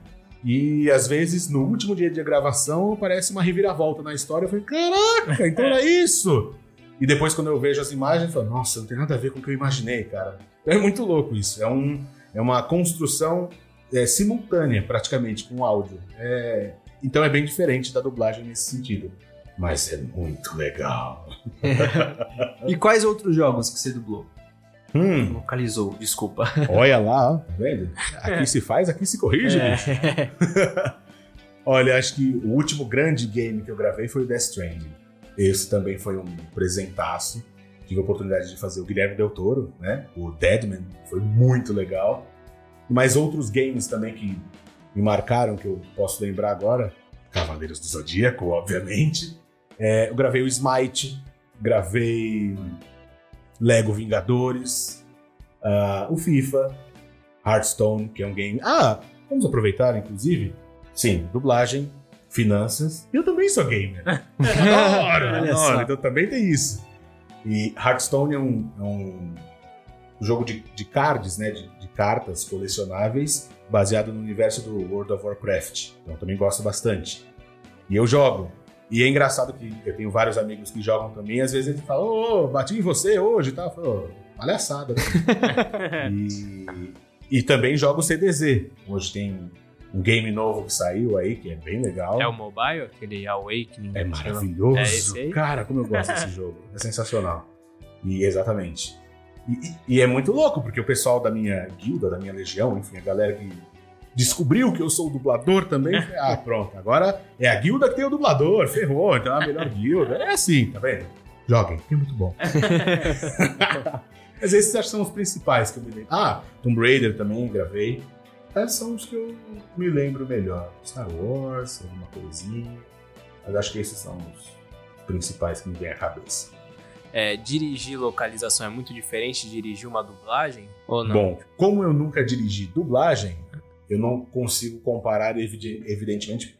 [0.44, 4.46] e às vezes, no último dia de gravação, aparece uma reviravolta na história.
[4.46, 6.54] Eu falei, caraca, então era isso!
[7.00, 9.32] E depois, quando eu vejo as imagens, eu falo, nossa, não tem nada a ver
[9.32, 10.38] com o que eu imaginei, cara.
[10.64, 11.62] É muito louco isso.
[11.62, 13.50] É, um, é uma construção
[13.92, 15.98] é, simultânea, praticamente, com o áudio.
[16.16, 19.10] É, então é bem diferente da dublagem nesse sentido.
[19.58, 21.28] Mas é muito legal.
[22.66, 24.24] E quais outros jogos que você dublou?
[24.94, 26.44] Hum, Localizou, desculpa.
[26.68, 27.90] olha lá, tá vendo?
[28.16, 29.90] Aqui se faz, aqui se corrige, bicho.
[29.90, 30.30] É.
[31.64, 34.90] Olha, acho que o último grande game que eu gravei foi o Death Stranding.
[35.38, 37.42] Esse também foi um presentaço.
[37.86, 40.06] Tive a oportunidade de fazer o Guilherme Del Toro, né?
[40.16, 42.26] O Deadman, foi muito legal.
[42.90, 44.38] Mas outros games também que
[44.94, 46.92] me marcaram, que eu posso lembrar agora.
[47.30, 49.38] Cavaleiros do Zodíaco, obviamente.
[49.78, 51.22] É, eu gravei o Smite,
[51.60, 52.56] gravei
[53.62, 55.06] Lego Vingadores,
[55.62, 56.76] ah, o FIFA,
[57.46, 58.58] Hearthstone, que é um game.
[58.60, 58.98] Ah,
[59.30, 60.52] vamos aproveitar, inclusive.
[60.92, 61.88] Sim, dublagem,
[62.28, 63.08] finanças.
[63.12, 64.02] Eu também sou gamer.
[64.36, 65.68] adoro, Olha só.
[65.68, 65.82] adoro.
[65.82, 66.84] Então também tem isso.
[67.46, 69.34] E Hearthstone é um, é um
[70.20, 71.52] jogo de, de cards, né?
[71.52, 75.90] De, de cartas colecionáveis, baseado no universo do World of Warcraft.
[76.02, 77.24] Então eu também gosto bastante.
[77.88, 78.50] E eu jogo.
[78.92, 82.06] E é engraçado que eu tenho vários amigos que jogam também, às vezes eles falam,
[82.06, 83.68] ô, bati em você hoje e tal.
[83.68, 84.94] Eu falo, "Ô, palhaçada.
[84.94, 86.92] né?" e,
[87.38, 88.66] e também jogo CDZ.
[88.86, 89.50] Hoje tem
[89.94, 92.20] um game novo que saiu aí, que é bem legal.
[92.20, 93.92] É o mobile, aquele Awakening.
[93.94, 94.34] É que chama.
[94.34, 95.18] maravilhoso.
[95.18, 95.28] É?
[95.30, 96.58] Cara, como eu gosto desse jogo.
[96.74, 97.48] É sensacional.
[98.04, 98.94] E exatamente.
[99.48, 102.78] E, e- e é muito louco, porque o pessoal da minha guilda, da minha legião,
[102.78, 103.48] enfim, a galera que
[104.14, 106.00] descobriu que eu sou o dublador também.
[106.00, 106.76] falei, ah, pronto.
[106.76, 108.68] Agora é a guilda que tem o dublador.
[108.68, 110.16] Ferrou, então é a melhor guilda.
[110.16, 111.06] É assim, tá vendo?
[111.48, 112.34] Joguem, que é muito bom.
[114.40, 116.08] Mas esses acho que são os principais que eu me lembro.
[116.10, 118.02] Ah, Tomb Raider também gravei.
[118.54, 119.34] Esses são os que eu
[119.76, 120.72] me lembro melhor.
[120.84, 122.76] Star Wars, alguma coisinha.
[123.46, 124.50] Mas acho que esses são os
[125.06, 126.50] principais que me vêm à cabeça.
[127.12, 130.68] É, dirigir localização é muito diferente de dirigir uma dublagem?
[130.86, 131.14] Ou não?
[131.14, 133.36] Bom, como eu nunca dirigi dublagem,
[133.92, 136.58] eu não consigo comparar, evide- evidentemente,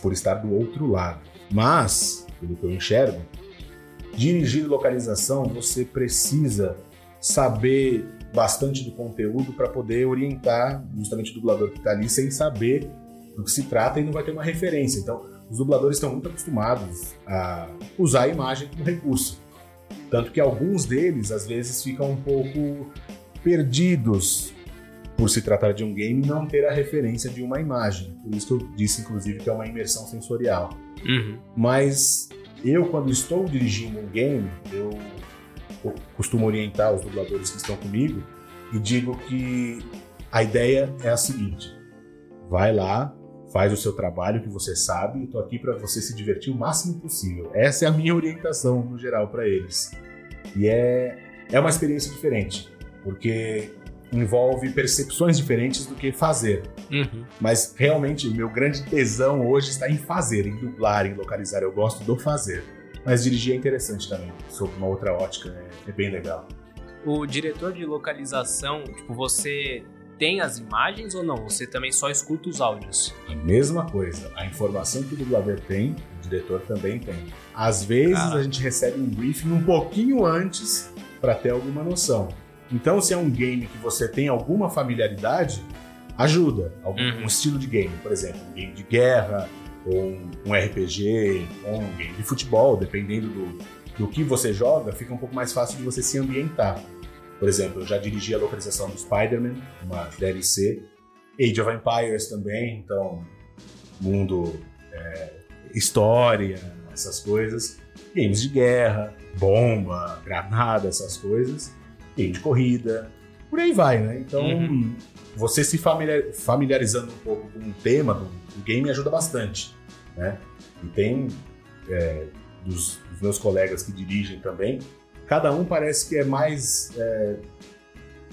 [0.00, 1.20] por estar do outro lado.
[1.50, 3.20] Mas, pelo que eu enxergo,
[4.16, 6.76] dirigir localização você precisa
[7.20, 8.04] saber
[8.34, 12.88] bastante do conteúdo para poder orientar justamente o dublador que está ali sem saber
[13.36, 15.00] do que se trata e não vai ter uma referência.
[15.00, 19.40] Então, os dubladores estão muito acostumados a usar a imagem como recurso.
[20.10, 22.90] Tanto que alguns deles, às vezes, ficam um pouco
[23.42, 24.52] perdidos
[25.16, 28.12] por se tratar de um game, não ter a referência de uma imagem.
[28.22, 30.70] Por isso que eu disse, inclusive, que é uma imersão sensorial.
[31.04, 31.38] Uhum.
[31.56, 32.28] Mas
[32.64, 34.90] eu, quando estou dirigindo um game, eu
[36.16, 38.22] costumo orientar os dubladores que estão comigo
[38.72, 39.78] e digo que
[40.30, 41.74] a ideia é a seguinte:
[42.50, 43.16] vai lá,
[43.52, 46.56] faz o seu trabalho que você sabe, e tô aqui para você se divertir o
[46.56, 47.50] máximo possível.
[47.54, 49.92] Essa é a minha orientação no geral para eles.
[50.54, 52.68] E é é uma experiência diferente,
[53.04, 53.70] porque
[54.12, 56.62] envolve percepções diferentes do que fazer.
[56.90, 57.24] Uhum.
[57.40, 61.62] Mas realmente o meu grande tesão hoje está em fazer, em dublar, em localizar.
[61.62, 62.64] Eu gosto do fazer.
[63.04, 66.48] Mas dirigir é interessante também, sob uma outra ótica, é, é bem legal.
[67.04, 69.84] O diretor de localização, tipo, você
[70.18, 71.36] tem as imagens ou não?
[71.36, 73.14] Você também só escuta os áudios?
[73.28, 74.32] A mesma coisa.
[74.34, 77.26] A informação que o dublador tem, o diretor também tem.
[77.54, 82.28] Às vezes a gente recebe um briefing um pouquinho antes para ter alguma noção.
[82.72, 85.62] Então, se é um game que você tem alguma familiaridade,
[86.18, 86.72] ajuda.
[86.82, 87.22] Algum Uhum.
[87.22, 89.48] um estilo de game, por exemplo, um game de guerra,
[89.84, 93.58] ou um, um RPG, ou um game de futebol, dependendo do,
[93.98, 96.82] do que você joga, fica um pouco mais fácil de você se ambientar.
[97.38, 100.82] Por exemplo, eu já dirigi a localização do Spider-Man, uma DLC,
[101.38, 103.22] Age of Empires também, então,
[104.00, 104.58] mundo,
[104.92, 105.32] é,
[105.74, 106.58] história,
[106.92, 107.78] essas coisas.
[108.14, 111.74] Games de guerra, bomba, granada, essas coisas.
[112.16, 113.10] Game de corrida,
[113.50, 114.18] por aí vai, né?
[114.20, 114.94] Então, Uhum.
[115.36, 119.74] você se familiar- familiarizando um pouco com o tema do, do game ajuda bastante,
[120.16, 120.38] né?
[120.82, 121.28] E tem
[121.88, 122.26] é,
[122.64, 124.80] dos, dos meus colegas que dirigem também,
[125.26, 127.36] cada um parece que é mais é,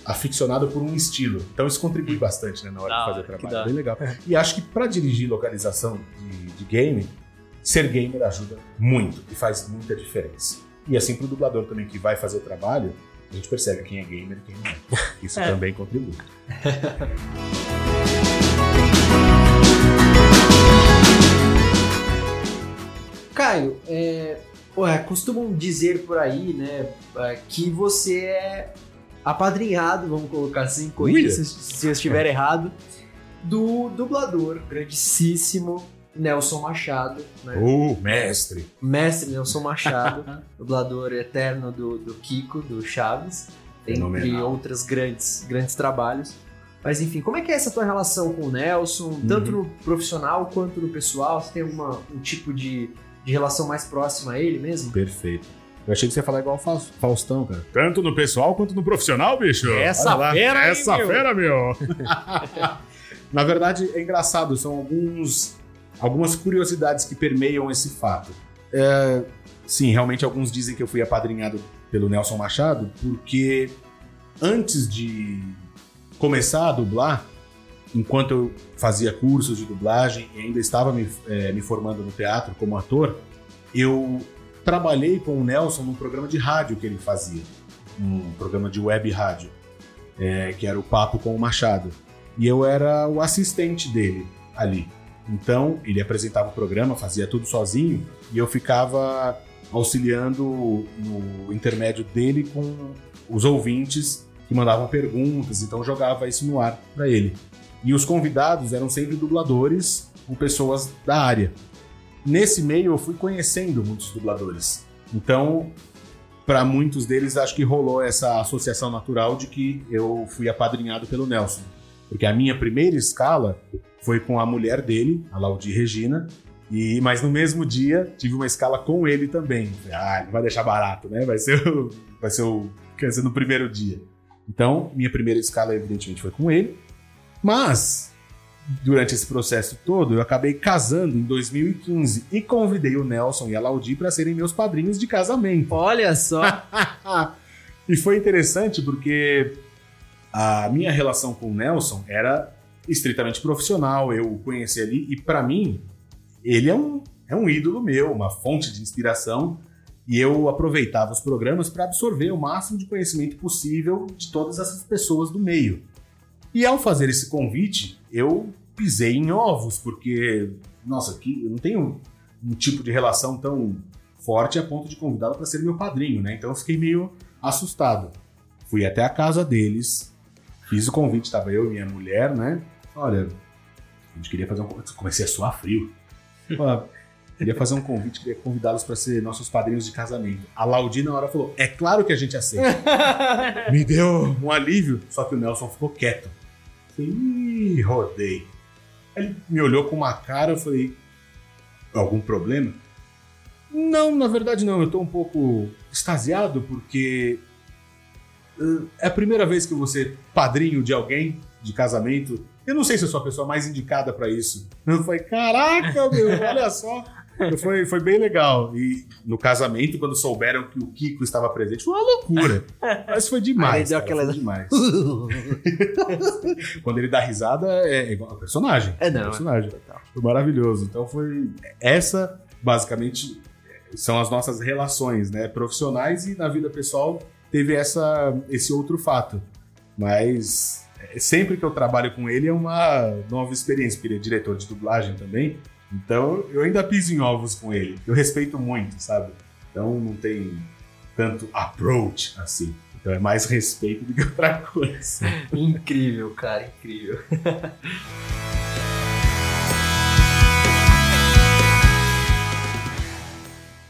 [0.06, 1.39] aficionado por um estilo.
[1.54, 3.65] Então isso contribui bastante né, na hora Da de fazer o trabalho.
[3.65, 3.98] Bem legal.
[4.28, 7.08] E acho que para dirigir localização de, de game,
[7.62, 10.58] ser gamer ajuda muito e faz muita diferença.
[10.88, 12.91] E assim pro dublador também que vai fazer o trabalho,
[13.34, 14.76] a gente percebe quem é gamer e quem não é.
[15.24, 15.48] Isso É.
[15.50, 16.13] também contribui.
[23.34, 24.38] Caio, é,
[24.78, 28.74] ué, costumam dizer por aí, né, é, que você é
[29.26, 32.72] apadrinhado, vamos colocar assim, corrija se, se eu estiver errado,
[33.43, 35.84] do dublador grandíssimo
[36.15, 37.56] Nelson Machado, né?
[37.58, 38.65] Uh, mestre!
[38.82, 40.23] Mestre Nelson Machado,
[40.58, 43.47] dublador eterno do, do Kiko, do Chaves,
[43.88, 44.52] entre Fenomenal.
[44.52, 46.34] outros grandes, grandes trabalhos.
[46.84, 49.63] Mas enfim, como é que é essa tua relação com o Nelson, tanto Uhum.
[49.63, 51.41] no profissional quanto no pessoal?
[51.41, 52.89] Você tem alguma um tipo de,
[53.26, 54.91] de relação mais próxima a ele mesmo?
[54.91, 55.47] Perfeito.
[55.88, 57.65] Eu achei que você ia falar igual o Faus- Faustão, cara.
[57.73, 59.69] Tanto no pessoal quanto no profissional, bicho.
[59.73, 61.08] Essa fera aí, Essa meu.
[61.08, 61.76] fera, meu.
[63.32, 64.56] Na verdade, é engraçado.
[64.56, 65.56] São alguns,
[65.99, 68.32] algumas curiosidades que permeiam esse fato.
[68.71, 69.23] É,
[69.65, 71.60] sim, realmente alguns dizem que eu fui apadrinhado
[71.91, 73.69] pelo Nelson Machado, porque
[74.41, 75.41] antes de
[76.17, 77.25] começar a dublar,
[77.93, 82.56] enquanto eu fazia cursos de dublagem e ainda estava me, eh, me formando no teatro
[82.56, 83.17] como ator,
[83.75, 84.19] eu
[84.65, 87.43] trabalhei com o Nelson num programa de rádio que ele fazia,
[87.99, 89.49] um programa de web rádio,
[90.19, 91.89] eh, que era o Papo com o Machado.
[92.38, 94.25] E eu era o assistente dele
[94.56, 94.88] ali.
[95.29, 99.38] Então, ele apresentava o programa, fazia tudo sozinho, e eu ficava
[99.71, 102.91] auxiliando no intermédio dele com
[103.29, 107.33] os ouvintes que mandavam perguntas, então jogava isso no ar para ele.
[107.83, 111.51] E os convidados eram sempre dubladores ou pessoas da área.
[112.25, 114.86] Nesse meio eu fui conhecendo muitos dubladores.
[115.13, 115.71] Então,
[116.45, 121.25] para muitos deles acho que rolou essa associação natural de que eu fui apadrinhado pelo
[121.25, 121.62] Nelson.
[122.13, 123.60] Porque a minha primeira escala
[124.04, 126.28] foi com a mulher dele, a Laudi Regina,
[126.69, 129.71] e mas no mesmo dia tive uma escala com ele também.
[129.91, 131.26] Ah, não vai deixar barato, né?
[131.26, 131.89] Vai ser o,
[132.21, 132.69] vai ser o
[133.23, 133.99] no primeiro dia.
[134.47, 136.78] Então, minha primeira escala evidentemente foi com ele.
[137.41, 138.13] Mas
[138.84, 143.60] durante esse processo todo, eu acabei casando em 2015 e convidei o Nelson e a
[143.60, 145.73] Laudi para serem meus padrinhos de casamento.
[145.73, 146.43] Olha só!
[147.89, 149.58] e foi interessante porque
[150.34, 152.52] a minha relação com o Nelson era
[152.89, 155.80] estritamente profissional, eu o conheci ali e para mim
[156.43, 159.60] ele é um, é um ídolo meu, uma fonte de inspiração
[160.08, 164.84] e eu aproveitava os programas para absorver o máximo de conhecimento possível de todas essas
[164.84, 165.84] pessoas do meio.
[166.54, 170.52] E ao fazer esse convite, eu pisei em ovos, porque,
[170.86, 172.02] nossa, aqui eu não tenho
[172.43, 173.78] um tipo de relação tão
[174.19, 176.36] forte a ponto de convidá-lo para ser meu padrinho, né?
[176.36, 178.12] Então eu fiquei meio assustado.
[178.67, 180.12] Fui até a casa deles,
[180.69, 182.62] fiz o convite, estava eu e minha mulher, né?
[182.95, 183.28] Olha,
[184.13, 184.67] a gente queria fazer um.
[184.95, 185.91] Comecei a suar frio.
[186.58, 186.84] Ó,
[187.38, 190.41] queria fazer um convite, queria convidá-los para ser nossos padrinhos de casamento.
[190.56, 192.84] A Laudina na hora falou: é claro que a gente aceita.
[193.71, 196.30] Me deu um alívio, só que o Nelson ficou quieto.
[196.95, 198.47] Falei, ih, rodei.
[199.15, 200.95] Aí ele me olhou com uma cara, eu falei,
[201.93, 202.73] algum problema?
[203.71, 207.39] Não, na verdade não, eu tô um pouco extasiado porque
[208.99, 212.43] é a primeira vez que ser padrinho de alguém de casamento.
[212.65, 214.67] Eu não sei se eu sou a pessoa mais indicada pra isso.
[214.86, 217.04] Eu falei, caraca, meu, olha só.
[217.58, 218.76] Foi, foi bem legal.
[218.78, 222.63] E no casamento, quando souberam que o Kiko estava presente, foi uma loucura.
[223.08, 223.89] Mas foi Aí demais.
[223.89, 224.67] deu cara, aquela- demais.
[226.84, 228.95] Quando ele dá risada, é igual ao personagem.
[228.99, 229.69] É, não, É personagem.
[229.71, 229.99] Total.
[230.13, 230.86] Foi maravilhoso.
[230.86, 231.49] Então foi.
[231.82, 233.41] Essa, basicamente,
[233.95, 235.47] são as nossas relações, né?
[235.47, 237.19] Profissionais e na vida pessoal
[237.53, 239.39] teve essa, esse outro fato.
[239.95, 244.19] Mas é, sempre que eu trabalho com ele é uma nova experiência, porque ele é
[244.19, 245.59] diretor de dublagem também.
[245.91, 247.99] Então eu ainda piso em ovos com ele.
[248.07, 249.31] Eu respeito muito, sabe?
[249.69, 250.57] Então não tem
[251.15, 252.73] tanto approach assim.
[252.99, 255.23] Então é mais respeito do que outra coisa.
[255.53, 257.19] Incrível, cara, incrível.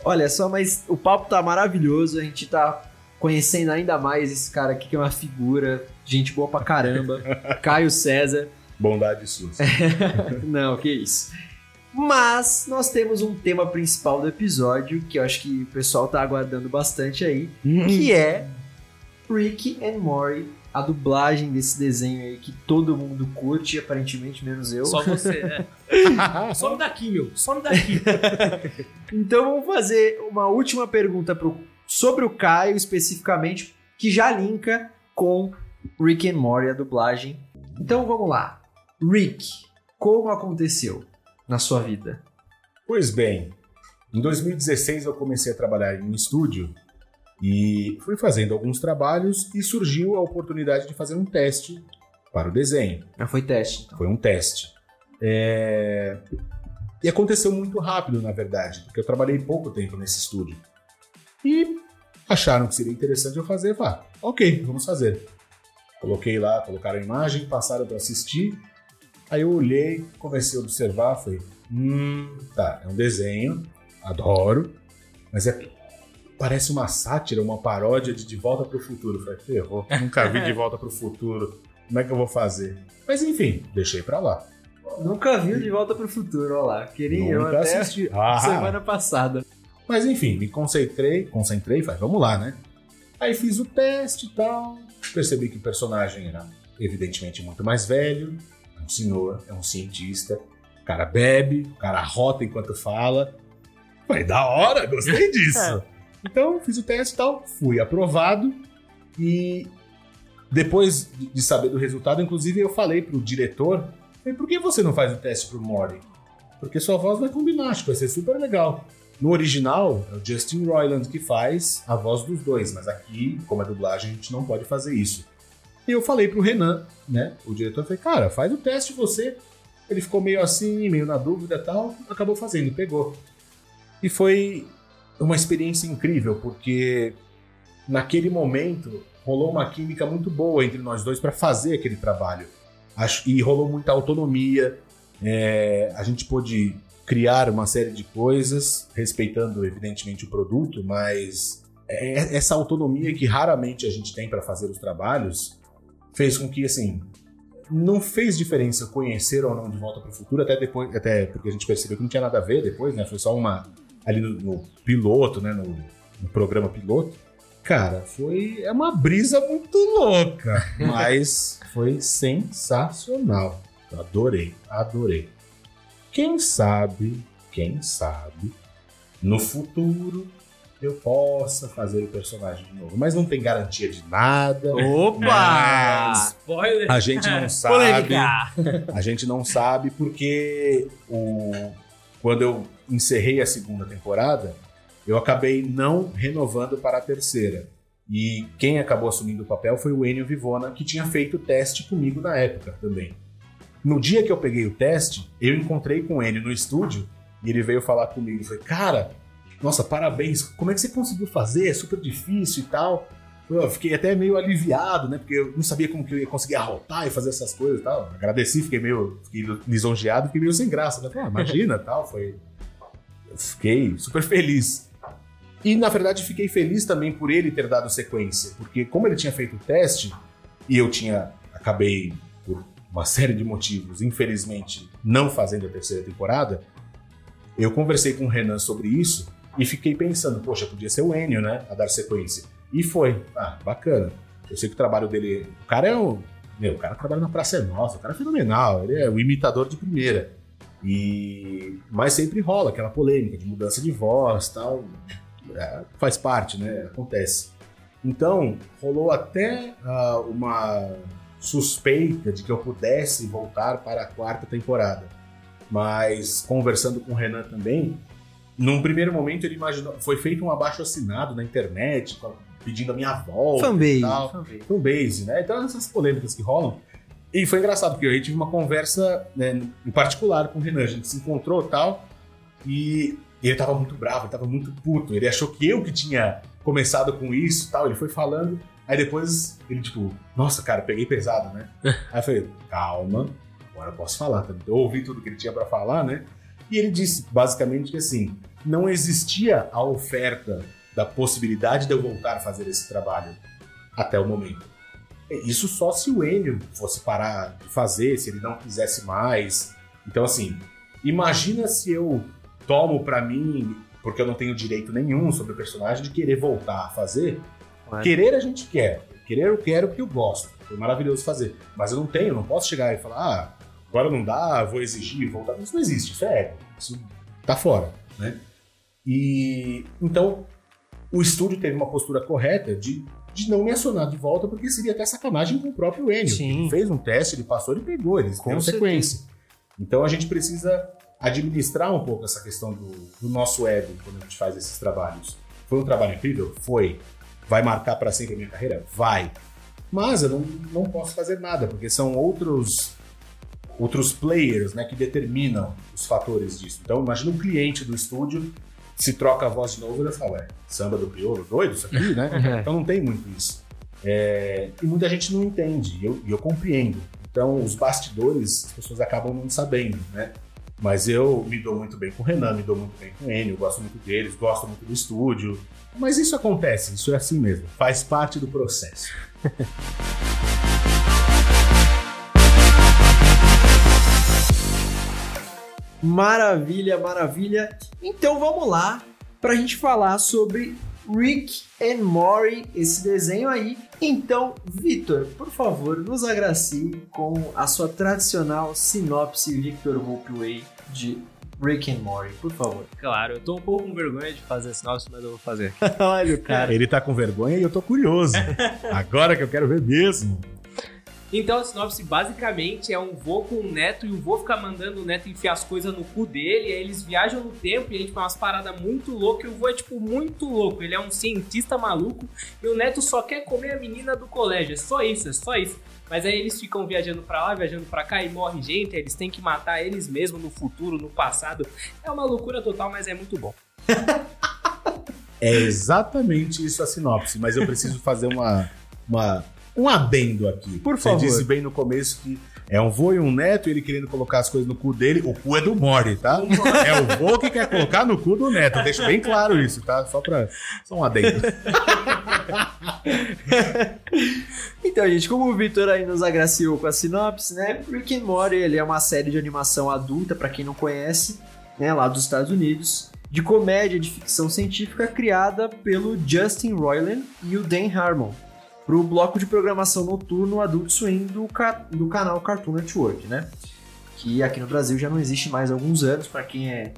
[0.03, 2.89] Olha só, mas o papo tá maravilhoso, a gente tá
[3.23, 7.21] conhecendo ainda mais esse cara aqui que é uma figura, gente boa pra caramba,
[7.63, 8.49] Caio César.
[8.77, 9.49] Bondade sua.
[10.43, 11.31] Não, que isso.
[11.93, 16.21] Mas nós temos um tema principal do episódio que eu acho que o pessoal tá
[16.21, 18.45] aguardando bastante aí, que é
[19.29, 24.85] Rick and Morty, a dublagem desse desenho aí que todo mundo curte, aparentemente menos eu.
[24.85, 26.51] Só você, é.
[26.53, 27.31] Some daqui, meu.
[27.35, 28.01] Some daqui.
[29.13, 31.57] Então vamos fazer uma última pergunta pro,
[31.93, 35.53] sobre o Caio especificamente, que já linka com
[36.01, 37.39] Rick and Morty, a dublagem.
[37.79, 38.59] Então vamos lá.
[38.99, 39.47] Rick,
[39.99, 41.05] como aconteceu
[41.47, 42.19] na sua vida?
[42.87, 43.53] Pois bem,
[44.11, 46.73] em 2016 eu comecei a trabalhar em um estúdio
[47.43, 51.79] e fui fazendo alguns trabalhos e surgiu a oportunidade de fazer um teste
[52.33, 53.05] para o desenho.
[53.19, 53.99] Já foi teste, então.
[53.99, 54.73] Foi um teste.
[55.21, 56.17] É,
[57.03, 60.57] E aconteceu muito rápido, na verdade, porque eu trabalhei pouco tempo nesse estúdio.
[61.45, 61.82] E
[62.33, 65.25] acharam que seria interessante eu fazer, vá, ok, vamos fazer.
[66.01, 68.59] Coloquei lá, colocaram a imagem, passaram para assistir.
[69.29, 71.39] Aí eu olhei, comecei a observar, falei,
[71.71, 73.63] hum, tá, é um desenho,
[74.03, 74.73] adoro,
[75.31, 75.67] mas é
[76.37, 79.23] parece uma sátira, uma paródia de De Volta para o Futuro.
[79.23, 82.77] Falei, ferrou, nunca vi De Volta para o Futuro, como é que eu vou fazer?
[83.07, 84.45] Mas enfim, deixei pra lá.
[84.99, 86.87] Nunca viu De Volta pro Futuro, olha lá.
[86.87, 88.09] Queria eu até assisti.
[88.11, 89.43] Ah, semana passada.
[89.87, 92.55] Mas enfim, me concentrei, concentrei, falei, vamos lá, né?
[93.19, 94.77] Aí fiz o teste e tal,
[95.13, 96.45] percebi que o personagem era
[96.79, 98.37] evidentemente muito mais velho,
[98.77, 100.39] é um senhor, é um cientista,
[100.81, 103.35] o cara bebe, o cara rota enquanto fala.
[104.07, 105.81] Falei, da hora, gostei disso.
[106.25, 108.53] então, fiz o teste e tal, fui aprovado
[109.17, 109.67] e
[110.51, 113.85] depois de- de saber do resultado, inclusive eu falei pro diretor,
[114.23, 115.99] falei, por que você não faz o teste pro Mori?
[116.59, 118.85] Porque sua voz vai combinar, acho que vai ser super legal.
[119.23, 123.61] No original, é o Justin Roiland que faz a voz dos dois, mas aqui, como
[123.61, 125.25] é dublagem, a gente não pode fazer isso.
[125.87, 129.37] E eu falei pro Renan, né, o diretor, falei, cara, faz o teste você.
[129.89, 133.15] Ele ficou meio assim, meio na dúvida tal, acabou fazendo, pegou.
[134.03, 134.67] E foi
[135.17, 137.13] uma experiência incrível, porque
[137.87, 142.45] naquele momento rolou uma química muito boa entre nós dois para fazer aquele trabalho.
[143.25, 144.77] E rolou muita autonomia,
[145.23, 152.35] é, a gente pôde criar uma série de coisas, respeitando evidentemente o produto, mas é-
[152.35, 155.59] essa autonomia que raramente a gente tem para fazer os trabalhos
[156.13, 157.01] fez com que assim
[157.71, 161.49] não fez diferença conhecer ou não de volta para o futuro até depois até porque
[161.49, 163.05] a gente percebeu que não tinha nada a ver depois né?
[163.05, 163.63] Foi só uma
[164.05, 165.53] ali no, no piloto né?
[165.53, 165.63] No,
[166.21, 167.17] no programa piloto.
[167.63, 173.61] Cara foi é uma brisa muito louca mas foi sensacional.
[173.91, 175.29] Adorei adorei
[176.13, 177.19] quem sabe,
[177.51, 178.53] quem sabe,
[179.21, 180.27] no futuro
[180.79, 182.95] eu possa fazer o personagem de novo.
[182.97, 184.75] Mas não tem garantia de nada.
[184.75, 186.13] Opa!
[186.13, 186.91] Spoiler.
[186.91, 187.73] A gente não sabe.
[187.73, 188.93] Polêmica!
[188.93, 191.71] A gente não sabe porque o...
[192.21, 194.53] quando eu encerrei a segunda temporada,
[195.07, 197.67] eu acabei não renovando para a terceira.
[198.09, 201.87] E quem acabou assumindo o papel foi o Enio Vivona, que tinha feito o teste
[201.87, 203.15] comigo na época também.
[203.83, 207.07] No dia que eu peguei o teste, eu encontrei com Enio no estúdio
[207.43, 208.41] e ele veio falar comigo.
[208.41, 209.11] Eu falei, cara,
[209.61, 211.67] nossa, parabéns, como é que você conseguiu fazer?
[211.67, 213.07] É super difícil e tal.
[213.49, 215.17] Eu fiquei até meio aliviado, né?
[215.17, 217.83] Porque eu não sabia como que eu ia conseguir arrotar e fazer essas coisas e
[217.83, 218.09] tal.
[218.15, 221.09] Agradeci, fiquei meio fiquei lisonjeado, fiquei meio sem graça, né?
[221.09, 222.35] Falei, ah, imagina tal, foi.
[223.29, 224.89] Eu fiquei super feliz.
[225.63, 229.31] E na verdade fiquei feliz também por ele ter dado sequência, porque como ele tinha
[229.31, 230.13] feito o teste
[230.67, 232.13] e eu tinha acabei
[232.93, 236.61] uma série de motivos, infelizmente, não fazendo a terceira temporada,
[237.57, 241.41] eu conversei com o Renan sobre isso e fiquei pensando, poxa, podia ser o Enio,
[241.41, 242.43] né, a dar sequência.
[242.71, 243.23] E foi.
[243.35, 244.11] Ah, bacana.
[244.49, 245.47] Eu sei que o trabalho dele.
[245.63, 246.19] O cara é o.
[246.59, 249.19] Meu, o cara trabalha na Praça é Nossa, o cara é fenomenal, ele é o
[249.19, 250.31] imitador de primeira.
[250.83, 254.83] E mas sempre rola aquela polêmica de mudança de voz, tal.
[255.55, 256.83] É, faz parte, né?
[256.91, 257.51] Acontece.
[258.03, 260.95] Então rolou até uh, uma
[261.43, 265.03] suspeita de que eu pudesse voltar para a quarta temporada.
[265.69, 267.99] Mas conversando com o Renan também,
[268.57, 272.17] num primeiro momento ele imaginou, foi feito um abaixo assinado na internet
[272.63, 274.59] pedindo a minha volta, fanbase, tal, fanbase.
[274.61, 275.41] fanbase, né?
[275.41, 276.79] Então essas polêmicas que rolam.
[277.33, 280.83] E foi engraçado, porque eu tive uma conversa né, em particular com o Renan.
[280.83, 282.07] A gente se encontrou tal.
[282.65, 285.13] E ele tava muito bravo, ele tava muito puto.
[285.13, 287.87] Ele achou que eu que tinha começado com isso tal.
[287.87, 288.59] Ele foi falando.
[288.87, 291.69] Aí depois ele, tipo, nossa, cara, peguei pesado, né?
[292.11, 293.29] Aí eu falei, calma,
[293.71, 294.63] agora eu posso falar também.
[294.67, 296.25] Eu ouvi tudo que ele tinha para falar, né?
[296.69, 300.63] E ele disse basicamente que assim, não existia a oferta
[300.95, 303.35] da possibilidade de eu voltar a fazer esse trabalho
[303.95, 304.65] até o momento.
[305.45, 309.75] Isso só se o Enio fosse parar de fazer, se ele não quisesse mais.
[310.07, 310.57] Então, assim,
[311.03, 312.23] imagina se eu
[312.67, 316.85] tomo para mim, porque eu não tenho direito nenhum sobre o personagem, de querer voltar
[316.85, 317.41] a fazer.
[318.01, 319.07] Querer a gente quer.
[319.27, 320.49] Querer eu quero porque eu gosto.
[320.67, 321.55] Foi maravilhoso fazer.
[321.75, 323.57] Mas eu não tenho, não posso chegar e falar, ah,
[323.89, 325.57] agora não dá, vou exigir, voltar.
[325.59, 326.57] Isso não existe, isso é ego.
[326.77, 326.99] Isso
[327.45, 328.37] tá fora, né?
[329.05, 330.45] E então
[331.11, 334.91] o estúdio teve uma postura correta de de não me acionar de volta, porque seria
[334.91, 336.35] até sacanagem com o próprio Enio.
[336.39, 339.21] Ele fez um teste, ele passou, ele pegou, eles com sequência.
[339.79, 340.87] Então a gente precisa
[341.19, 345.37] administrar um pouco essa questão do, do, nosso ego quando a gente faz esses trabalhos.
[345.67, 346.53] Foi um trabalho incrível?
[346.61, 346.99] Foi.
[347.47, 348.83] Vai marcar para sempre a minha carreira?
[348.95, 349.31] Vai.
[349.91, 350.39] Mas eu não,
[350.71, 352.93] não posso fazer nada, porque são outros
[353.79, 356.79] outros players né, que determinam os fatores disso.
[356.83, 358.53] Então, imagina um cliente do estúdio
[358.95, 362.13] se troca a voz de novo, ele fala, ué, samba do crioulo, doido isso aqui,
[362.13, 362.29] né?
[362.57, 362.59] É.
[362.61, 363.63] então não tem muito isso.
[364.03, 366.99] É, e muita gente não entende, e eu, eu compreendo.
[367.31, 370.33] Então, os bastidores, as pessoas acabam não sabendo, né?
[370.83, 373.31] Mas eu me dou muito bem com o Renan, me dou muito bem com o
[373.31, 375.57] Enio, gosto muito deles, gosto muito do estúdio.
[375.97, 379.13] Mas isso acontece, isso é assim mesmo, faz parte do processo.
[386.03, 387.79] Maravilha, maravilha.
[388.01, 389.01] Então vamos lá
[389.39, 390.75] para a gente falar sobre
[391.09, 393.77] Rick and Morty, esse desenho aí.
[394.01, 401.17] Então, Vitor, por favor, nos agracie com a sua tradicional sinopse Victor Hopeway de
[401.61, 402.85] Rick and Morty, por favor.
[402.99, 405.73] Claro, eu tô um pouco com vergonha de fazer a sinopse, mas eu vou fazer.
[405.99, 406.73] Olha o cara.
[406.73, 408.33] Ele tá com vergonha e eu tô curioso.
[408.91, 410.39] Agora que eu quero ver mesmo.
[411.31, 415.01] Então a sinopse basicamente é um vô com um neto e o vô fica mandando
[415.01, 417.97] o neto enfiar as coisas no cu dele, e aí eles viajam no tempo e
[417.97, 420.93] aí tipo, é umas paradas muito loucas, e o vô é tipo muito louco, ele
[420.93, 422.29] é um cientista maluco
[422.61, 425.55] e o neto só quer comer a menina do colégio, é só isso, é só
[425.55, 425.79] isso.
[426.13, 429.31] Mas aí eles ficam viajando para lá, viajando para cá e morre gente, eles têm
[429.31, 431.65] que matar eles mesmos no futuro, no passado.
[432.03, 433.51] É uma loucura total, mas é muito bom.
[435.41, 438.69] é exatamente isso a sinopse, mas eu preciso fazer uma,
[439.09, 439.43] uma
[439.75, 440.77] um adendo aqui.
[440.77, 441.19] Por favor.
[441.19, 442.37] Você disse bem no começo que
[442.69, 445.21] é um vô e um neto, ele querendo colocar as coisas no cu dele.
[445.23, 446.41] O cu é do Mori, tá?
[446.85, 448.81] É o vô que quer colocar no cu do neto.
[448.83, 450.05] Deixa bem claro isso, tá?
[450.05, 450.47] Só pra.
[450.85, 451.41] Só um adendo.
[454.83, 457.81] então, gente, como o Victor aí nos agraciou com a sinopse, né?
[457.91, 461.39] Rick and Morty, ele é uma série de animação adulta, para quem não conhece,
[461.77, 461.93] né?
[461.93, 463.11] Lá dos Estados Unidos.
[463.29, 468.31] De comédia de ficção científica criada pelo Justin Roiland e o Dan Harmon
[468.85, 473.49] para o bloco de programação noturno Adult Swim do, ca do canal Cartoon Network, né?
[474.17, 476.93] Que aqui no Brasil já não existe mais há alguns anos, para quem é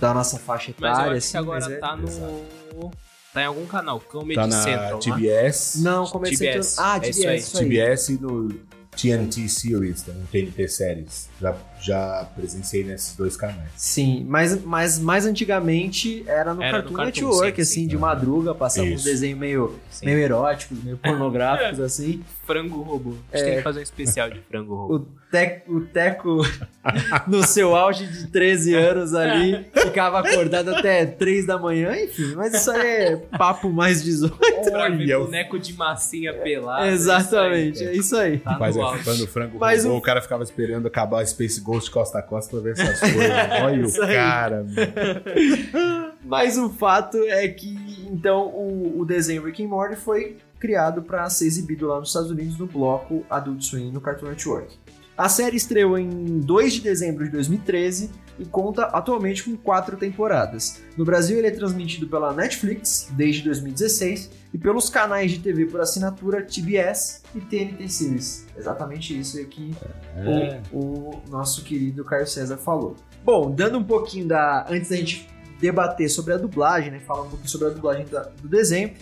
[0.00, 0.96] da nossa faixa etária.
[0.96, 1.78] Mas eu acho assim, que agora é...
[1.78, 2.90] tá no...
[3.32, 5.76] Tá em algum canal, Comedy tá na Central, TBS.
[5.76, 5.90] Né?
[5.90, 6.66] Não, Comedy TBS.
[6.68, 6.86] Central.
[6.86, 7.64] Ah, TBS, é isso aí.
[7.64, 8.48] TBS no
[8.96, 11.28] TNT Series, também, TNT Series.
[11.38, 11.54] Já,
[11.86, 13.70] já presenciei nesses dois canais.
[13.76, 17.96] Sim, mas, mas mais antigamente era no era Cartoon, Cartoon Network, sim, assim, sim, de
[17.96, 22.22] madruga, passava uns desenhos meio, meio eróticos, meio pornográficos, assim.
[22.44, 23.14] Frango robô.
[23.32, 23.48] A gente é...
[23.48, 24.94] tem que fazer um especial de frango robô.
[24.96, 24.98] O,
[25.30, 26.42] te, o Teco,
[27.26, 32.54] no seu auge de 13 anos ali, ficava acordado até 3 da manhã, enfim, mas
[32.54, 34.36] isso aí é papo mais 18.
[34.72, 36.86] Olha, o boneco de massinha pelada.
[36.86, 38.38] Exatamente, é isso aí.
[38.38, 39.98] Tá Mas é fã do frango Mas robô, o...
[39.98, 43.30] o cara ficava esperando acabar o Space Ghost costa a costa pra ver essas coisas.
[43.62, 46.12] Olha o cara, mano.
[46.24, 51.28] Mas o fato é que, então, o, o desenho Rick and Morty foi criado para
[51.30, 54.76] ser exibido lá nos Estados Unidos no bloco Adult Swim no Cartoon Network.
[55.16, 60.82] A série estreou em 2 de dezembro de 2013 e conta atualmente com quatro temporadas.
[60.96, 65.80] No Brasil, ele é transmitido pela Netflix desde 2016 e pelos canais de TV por
[65.82, 68.46] assinatura TBS e TNT Series.
[68.56, 69.74] Exatamente isso que
[70.16, 70.60] É.
[70.72, 72.96] o, o nosso querido Caio César falou.
[73.22, 74.64] Bom, dando um pouquinho da.
[74.70, 75.28] Antes da gente
[75.60, 77.00] debater sobre a dublagem, né?
[77.00, 78.92] Falar um pouquinho sobre a dublagem da- do desenho.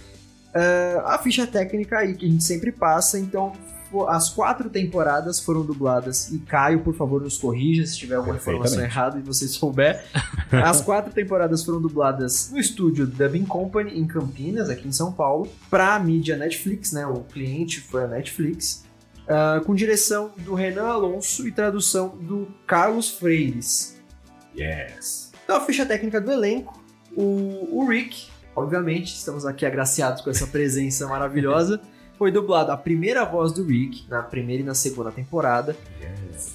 [0.53, 3.53] é, a ficha técnica aí que a gente sempre passa, então.
[4.09, 8.83] As quatro temporadas foram dubladas, e Caio, por favor, nos corrija se tiver alguma informação
[8.83, 10.05] errada e você souber.
[10.51, 15.49] As quatro temporadas foram dubladas no estúdio Dubbing Company, em Campinas, aqui em São Paulo,
[15.71, 17.07] para a mídia Netflix, né?
[17.07, 18.85] O cliente foi a Netflix.
[19.27, 23.99] Ah, com direção do Renan Alonso e tradução do Carlos Freires.
[24.57, 25.33] Yes.
[25.43, 26.83] Então, a ficha técnica do elenco,
[27.17, 31.81] o, o Rick, obviamente, estamos aqui agraciados com essa presença maravilhosa,
[32.19, 35.77] foi dublado a primeira voz do Rick, na primeira e na segunda temporada,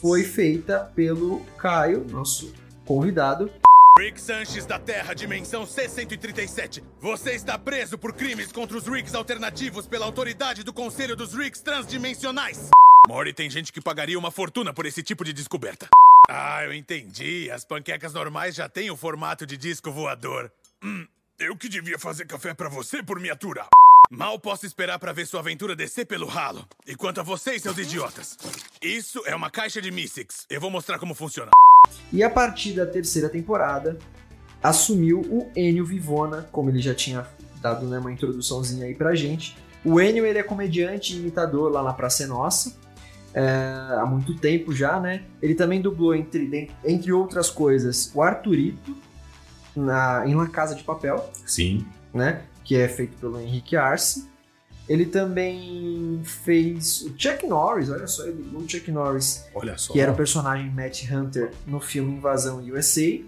[0.01, 2.53] foi feita pelo Caio, nosso
[2.85, 3.51] convidado.
[3.97, 6.81] Rick Sanches da Terra, dimensão C-137.
[7.01, 11.59] Você está preso por crimes contra os Ricks alternativos pela autoridade do Conselho dos Ricks
[11.59, 12.69] Transdimensionais.
[13.07, 15.89] Mori, tem gente que pagaria uma fortuna por esse tipo de descoberta.
[16.29, 17.49] Ah, eu entendi.
[17.51, 20.49] As panquecas normais já têm o formato de disco voador.
[20.81, 21.05] Hum,
[21.39, 23.67] eu que devia fazer café pra você por me aturar.
[24.11, 26.65] Mal posso esperar pra ver sua aventura descer pelo ralo.
[26.87, 28.35] E quanto a vocês, seus idiotas,
[28.81, 30.47] isso é uma caixa de Mystics.
[30.49, 31.51] Eu vou mostrar como funciona.
[32.11, 33.99] E a partir da terceira temporada,
[34.63, 37.23] assumiu o Enio Vivona, como ele já tinha
[37.61, 39.55] dado né, uma introduçãozinha aí pra gente.
[39.85, 42.75] O Enio ele é comediante e imitador lá na Praça é Nossa,
[43.31, 43.43] é,
[43.91, 45.21] há muito tempo já, né?
[45.39, 48.97] Ele também dublou, entre, entre outras coisas, o Arthurito
[49.75, 51.85] na, em La Casa de Papel, Sim.
[52.11, 52.41] né?
[52.69, 54.29] Que é feito pelo Henrique Arce.
[54.87, 59.91] Ele também fez o Chuck Norris, olha só, ele dublou o Chuck Norris Olha só.
[59.91, 63.21] que era o personagem Matt Hunter no filme Invasão USA.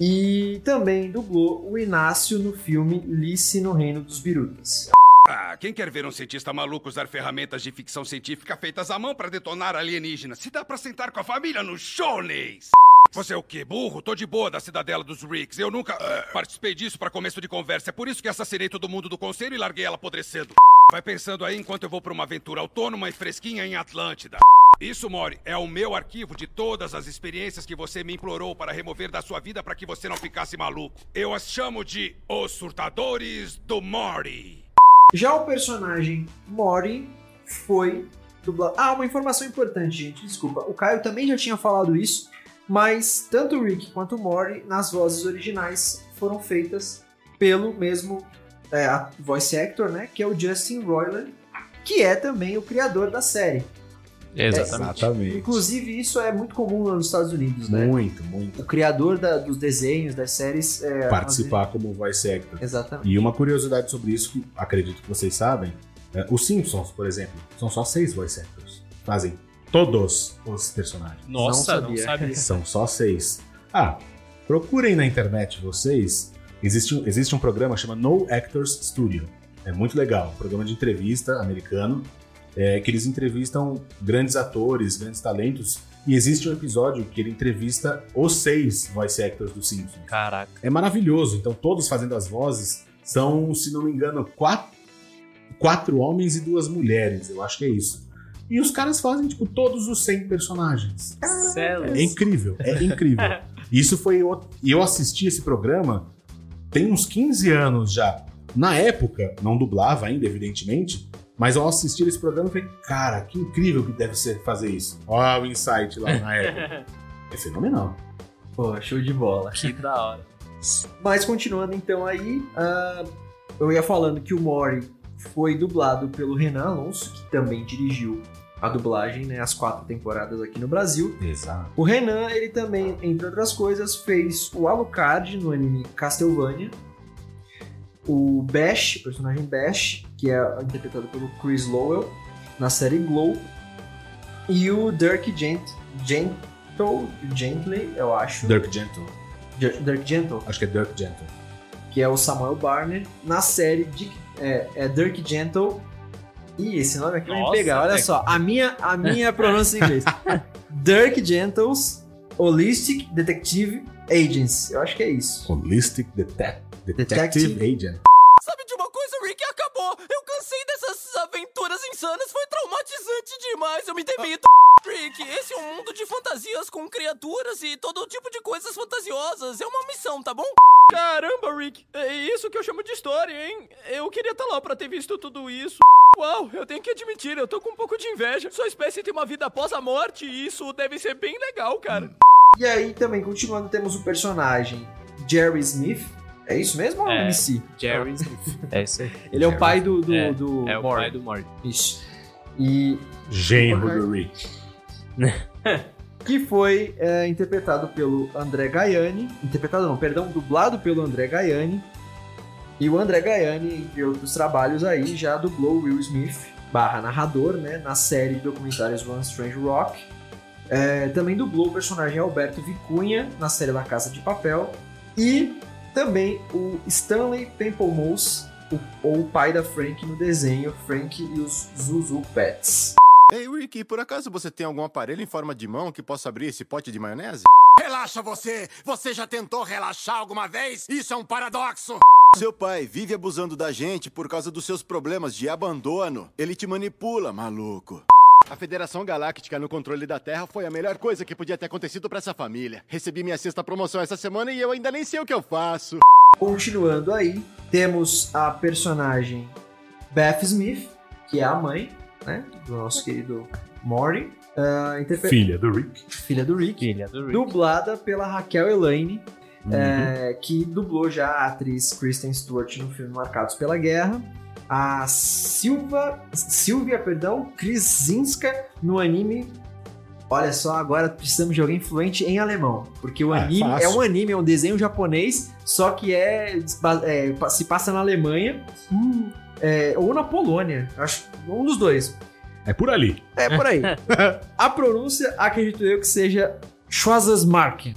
[0.00, 4.90] E também dublou o Inácio no filme Lice no Reino dos Birutas.
[5.26, 9.12] Ah, quem quer ver um cientista maluco usar ferramentas de ficção científica feitas à mão
[9.12, 10.38] pra detonar alienígenas?
[10.38, 12.70] Se dá pra sentar com a família no Shoney's!
[13.14, 13.62] Você é o quê?
[13.62, 14.00] Burro?
[14.00, 15.58] Tô de boa da cidadela dos Ricks.
[15.58, 17.90] Eu nunca ah, participei disso pra começo de conversa.
[17.90, 20.54] É por isso que assassinei todo mundo do conselho e larguei ela apodrecendo.
[20.90, 24.38] Vai pensando aí enquanto eu vou pra uma aventura autônoma e fresquinha em Atlântida.
[24.80, 28.72] Isso, Mori, é o meu arquivo de todas as experiências que você me implorou para
[28.72, 30.98] remover da sua vida para que você não ficasse maluco.
[31.14, 34.64] Eu as chamo de Os Surtadores do Mori.
[35.12, 37.06] Já o personagem Mori
[37.44, 38.08] foi
[38.42, 38.74] dublado.
[38.78, 40.60] Ah, uma informação importante, gente, desculpa.
[40.60, 42.30] O Caio também já tinha falado isso,
[42.72, 47.04] mas tanto o Rick quanto o Mori, nas vozes originais, foram feitas
[47.38, 48.26] pelo mesmo
[48.70, 50.08] é, a- voice actor, né?
[50.14, 51.34] Que é o Justin Roiland,
[51.84, 53.62] que é também o criador da série.
[54.34, 54.96] Exatamente.
[55.00, 55.36] Exatamente.
[55.36, 57.84] Inclusive, isso é muito comum nos Estados Unidos, né?
[57.84, 58.62] Muito, muito.
[58.62, 60.82] O criador da- dos desenhos, das séries.
[60.82, 62.58] É, Participar como voice actor.
[62.62, 63.06] Exatamente.
[63.10, 65.74] E uma curiosidade sobre isso, que acredito que vocês sabem,
[66.14, 68.82] é, os Simpsons, por exemplo, são só seis voice actors.
[69.04, 69.38] Fazem
[69.72, 71.26] todos os personagens.
[71.26, 72.04] Nossa, Não não sabia.
[72.04, 72.34] sabia.
[72.36, 73.40] São só seis.
[73.72, 73.98] Ah,
[74.46, 76.30] procurem na internet vocês.
[76.62, 79.28] Existe, um- existe um programa chama No Actors Studio.
[79.64, 80.30] É muito legal.
[80.34, 82.02] Um programa de entrevista americano.
[82.54, 85.78] é, que eles entrevistam grandes atores, grandes talentos.
[86.06, 90.04] E existe um episódio que ele entrevista os seis voice actors do Simpsons.
[90.06, 90.50] Caraca.
[90.62, 91.38] É maravilhoso.
[91.38, 94.68] Então, todos fazendo as vozes são, se não me engano, quatro,
[95.58, 97.30] quatro homens e duas mulheres.
[97.30, 98.06] Eu acho que é isso.
[98.52, 101.18] E os caras fazem, tipo, todos os 100 personagens.
[101.54, 101.84] Céu.
[101.84, 103.24] É incrível, é incrível.
[103.72, 104.22] Isso foi.
[104.22, 106.12] o- E eu assisti esse programa
[106.70, 108.24] tem uns 15 anos já.
[108.54, 113.38] Na época, não dublava ainda, evidentemente, mas ao assistir esse programa, eu falei, cara, que
[113.38, 114.98] incrível que deve ser fazer isso.
[115.06, 116.86] Ó, o insight lá na época.
[117.32, 117.96] É fenomenal.
[118.54, 119.50] Pô, show de bola.
[119.52, 120.20] Que da hora.
[121.02, 123.04] Mas continuando então aí, ah,
[123.58, 124.86] eu ia falando que o Mori
[125.32, 128.20] foi dublado pelo Renan Alonso, que também dirigiu
[128.62, 131.16] a dublagem, né, as quatro temporadas aqui no Brasil.
[131.20, 131.68] Exato.
[131.76, 136.70] O Renan, ele também, entre outras coisas, fez o Alucard no anime Castlevania.
[138.06, 142.10] O Bash, o personagem Bash, que é interpretado pelo Chris Lowell,
[142.58, 143.36] na série Glow.
[144.48, 145.62] E o Dirk Gent,
[146.04, 148.46] Gentle, Gently, eu acho.
[148.46, 149.06] Dirk Gentle.
[149.58, 151.26] Dir- Dirk Gentle, Acho que é Dirk Gentle.
[151.92, 155.80] que é o Samuel Barner, na série Dick, é, é Dirk Gentle.
[156.58, 157.82] Ih, esse nome aqui vai me Nossa, pegar.
[157.82, 157.98] Olha é.
[157.98, 160.04] só, a minha, a minha pronúncia em inglês.
[160.70, 162.04] Dirk Gentles
[162.38, 164.74] Holistic Detective Agency.
[164.74, 165.50] Eu acho que é isso.
[165.52, 167.64] Holistic Detec- Detective, Detective.
[167.64, 168.00] Agent.
[168.42, 169.42] Sabe de uma coisa, Rick?
[169.44, 169.96] Acabou!
[169.98, 174.48] Eu cansei dessas aventuras insanas, foi traumatizante demais, eu me demito!
[174.86, 179.60] Rick, esse é um mundo de fantasias com criaturas e todo tipo de coisas fantasiosas.
[179.60, 180.44] É uma missão, tá bom?
[180.90, 183.68] Caramba, Rick, é isso que eu chamo de história, hein?
[183.88, 185.78] Eu queria estar lá pra ter visto tudo isso.
[186.18, 188.50] Uau, eu tenho que admitir, eu tô com um pouco de inveja.
[188.50, 192.10] Sua espécie tem uma vida após a morte e isso deve ser bem legal, cara.
[192.58, 194.86] E aí também, continuando, temos o personagem
[195.26, 196.02] Jerry Smith.
[196.46, 197.22] É isso mesmo ou é É.
[197.24, 197.62] MC?
[197.78, 198.58] Jerry Smith.
[198.70, 199.12] É isso aí.
[199.32, 201.00] Ele é o pai do, do, É, do É o Morty.
[201.00, 201.46] pai do Morty.
[201.64, 202.02] Isso.
[202.58, 202.98] E
[203.30, 204.46] Genro do Rick.
[206.24, 209.28] que foi é, interpretado pelo André Gaiani.
[209.42, 211.82] Interpretado não, perdão, dublado pelo André Gaiani.
[212.80, 216.38] E o André Gaiani, entre outros trabalhos aí, já dublou Will Smith,
[216.72, 220.02] barra narrador, né, na série de documentários One Strange Rock.
[220.68, 224.72] É, também dublou o personagem Alberto Vicunha na série La Casa de Papel.
[225.16, 225.60] E
[225.92, 231.68] também o Stanley Pamplemousse, o, ou o pai da Frank no desenho Frank e os
[231.76, 232.94] Zuzu Pets.
[233.30, 236.46] Ei, Rick, por acaso você tem algum aparelho em forma de mão que possa abrir
[236.48, 237.44] esse pote de maionese?
[237.78, 238.68] Relaxa você!
[238.84, 240.86] Você já tentou relaxar alguma vez?
[240.88, 241.98] Isso é um paradoxo!
[242.36, 246.30] Seu pai vive abusando da gente por causa dos seus problemas de abandono.
[246.36, 248.02] Ele te manipula, maluco.
[248.50, 252.08] A Federação Galáctica no controle da Terra foi a melhor coisa que podia ter acontecido
[252.08, 252.84] pra essa família.
[252.86, 255.98] Recebi minha sexta promoção essa semana e eu ainda nem sei o que eu faço.
[256.38, 259.48] Continuando aí, temos a personagem
[260.10, 260.88] Beth Smith,
[261.30, 261.90] que é a mãe,
[262.26, 263.46] né, do nosso querido
[263.82, 266.04] Morty, ah, interpre- Filha do Rick.
[266.08, 267.32] filha do Rick, Filha do Rick.
[267.32, 269.20] dublada pela Raquel Elaine,
[269.64, 269.72] Uhum.
[269.74, 274.20] é, que dublou já a atriz Kristen Stewart no filme Marcados pela Guerra,
[274.68, 278.52] a Silva, Silvia, perdão, Krasinska
[278.82, 279.52] no anime.
[280.28, 283.86] Olha só, agora precisamos de alguém fluente em alemão, porque o Ah, anime fácil.
[283.86, 286.58] é um anime, é um desenho japonês, só que é,
[287.04, 288.64] é, se passa na Alemanha
[289.62, 292.16] é, ou na Polônia, acho um dos dois.
[292.66, 293.22] É por ali.
[293.36, 293.80] É por aí.
[294.58, 296.58] a pronúncia, acredito eu que seja
[296.90, 297.94] Schwarzmark.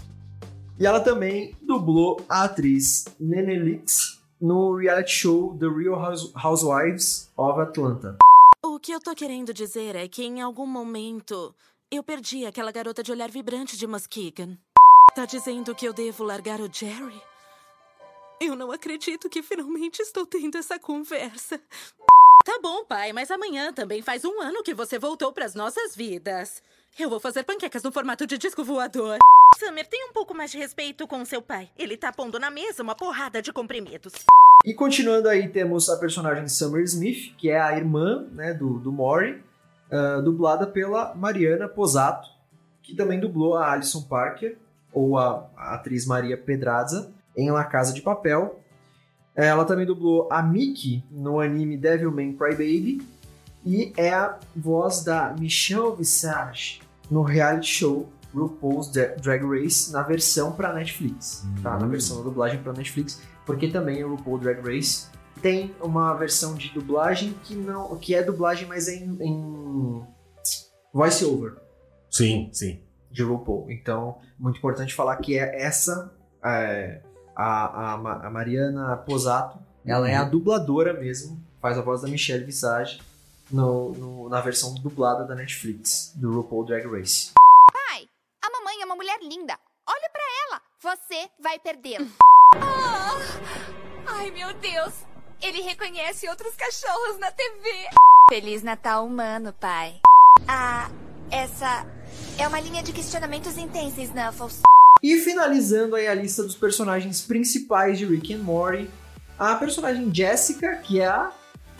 [0.80, 7.60] E ela também dublou a atriz Nenelix no reality show The Real House- Housewives of
[7.60, 8.18] Atlanta.
[8.64, 11.54] O que eu tô querendo dizer é que em algum momento
[11.92, 14.58] eu perdi aquela garota de olhar vibrante de Muskegon.
[15.16, 17.22] Tá dizendo que eu devo largar o Jerry?
[18.46, 21.60] Eu não acredito que finalmente estou tendo essa conversa.
[22.46, 26.62] Tá bom, pai, mas amanhã também faz um ano que você voltou pras nossas vidas.
[26.98, 29.18] Eu vou fazer panquecas no formato de disco voador.
[29.58, 31.70] Summer, tenha um pouco mais de respeito com seu pai.
[31.78, 34.14] Ele tá pondo na mesa uma porrada de comprimidos.
[34.64, 38.92] E continuando aí, temos a personagem Summer Smith, que é a irmã né, do, do
[38.92, 39.44] Maury,
[39.92, 42.30] ah, dublada pela Mariana Posato,
[42.84, 44.58] que também dublou a Alison Parker,
[44.92, 48.60] ou a, a atriz Maria Pedraza, em La Casa de Papel.
[49.36, 53.02] Ela também dublou a Mickey no anime Devilman Crybaby,
[53.66, 56.82] e é a voz da Michelle Visage
[57.12, 61.78] no reality show RuPaul's Dra- Drag Race na versão para Netflix, tá?
[61.80, 65.08] Na versão da dublagem para Netflix, porque também o RuPaul Drag Race
[65.42, 70.04] tem uma versão de dublagem que não, que é dublagem, mas é em, em
[70.94, 71.54] voice over
[72.10, 72.82] Sim, sim.
[73.12, 73.70] de RuPaul.
[73.72, 76.14] Então, muito importante falar que é essa
[76.44, 77.02] é,
[77.36, 77.94] a, a,
[78.28, 83.02] a Mariana Posato, ela é a dubladora mesmo, faz a voz da Michelle Visage
[83.52, 87.32] no, no- na versão dublada da Netflix do RuPaul Drag Race.
[87.72, 88.08] Pai,
[88.44, 89.58] a mamãe é uma mulher linda.
[89.88, 90.62] Olha pra ela.
[90.82, 92.08] Você vai perdê-la.
[94.08, 94.94] Ai, meu Deus.
[95.42, 97.70] Ele reconhece outros cachorros na TV.
[98.30, 100.00] Feliz Natal humano, pai.
[100.48, 100.90] Ah,
[101.30, 101.86] essa
[102.40, 104.62] é uma linha de questionamentos intensa, Snuffles.
[105.06, 108.90] E finalizando aí a lista dos personagens principais de Rick and Morty,
[109.38, 111.32] a personagem Jessica, que é a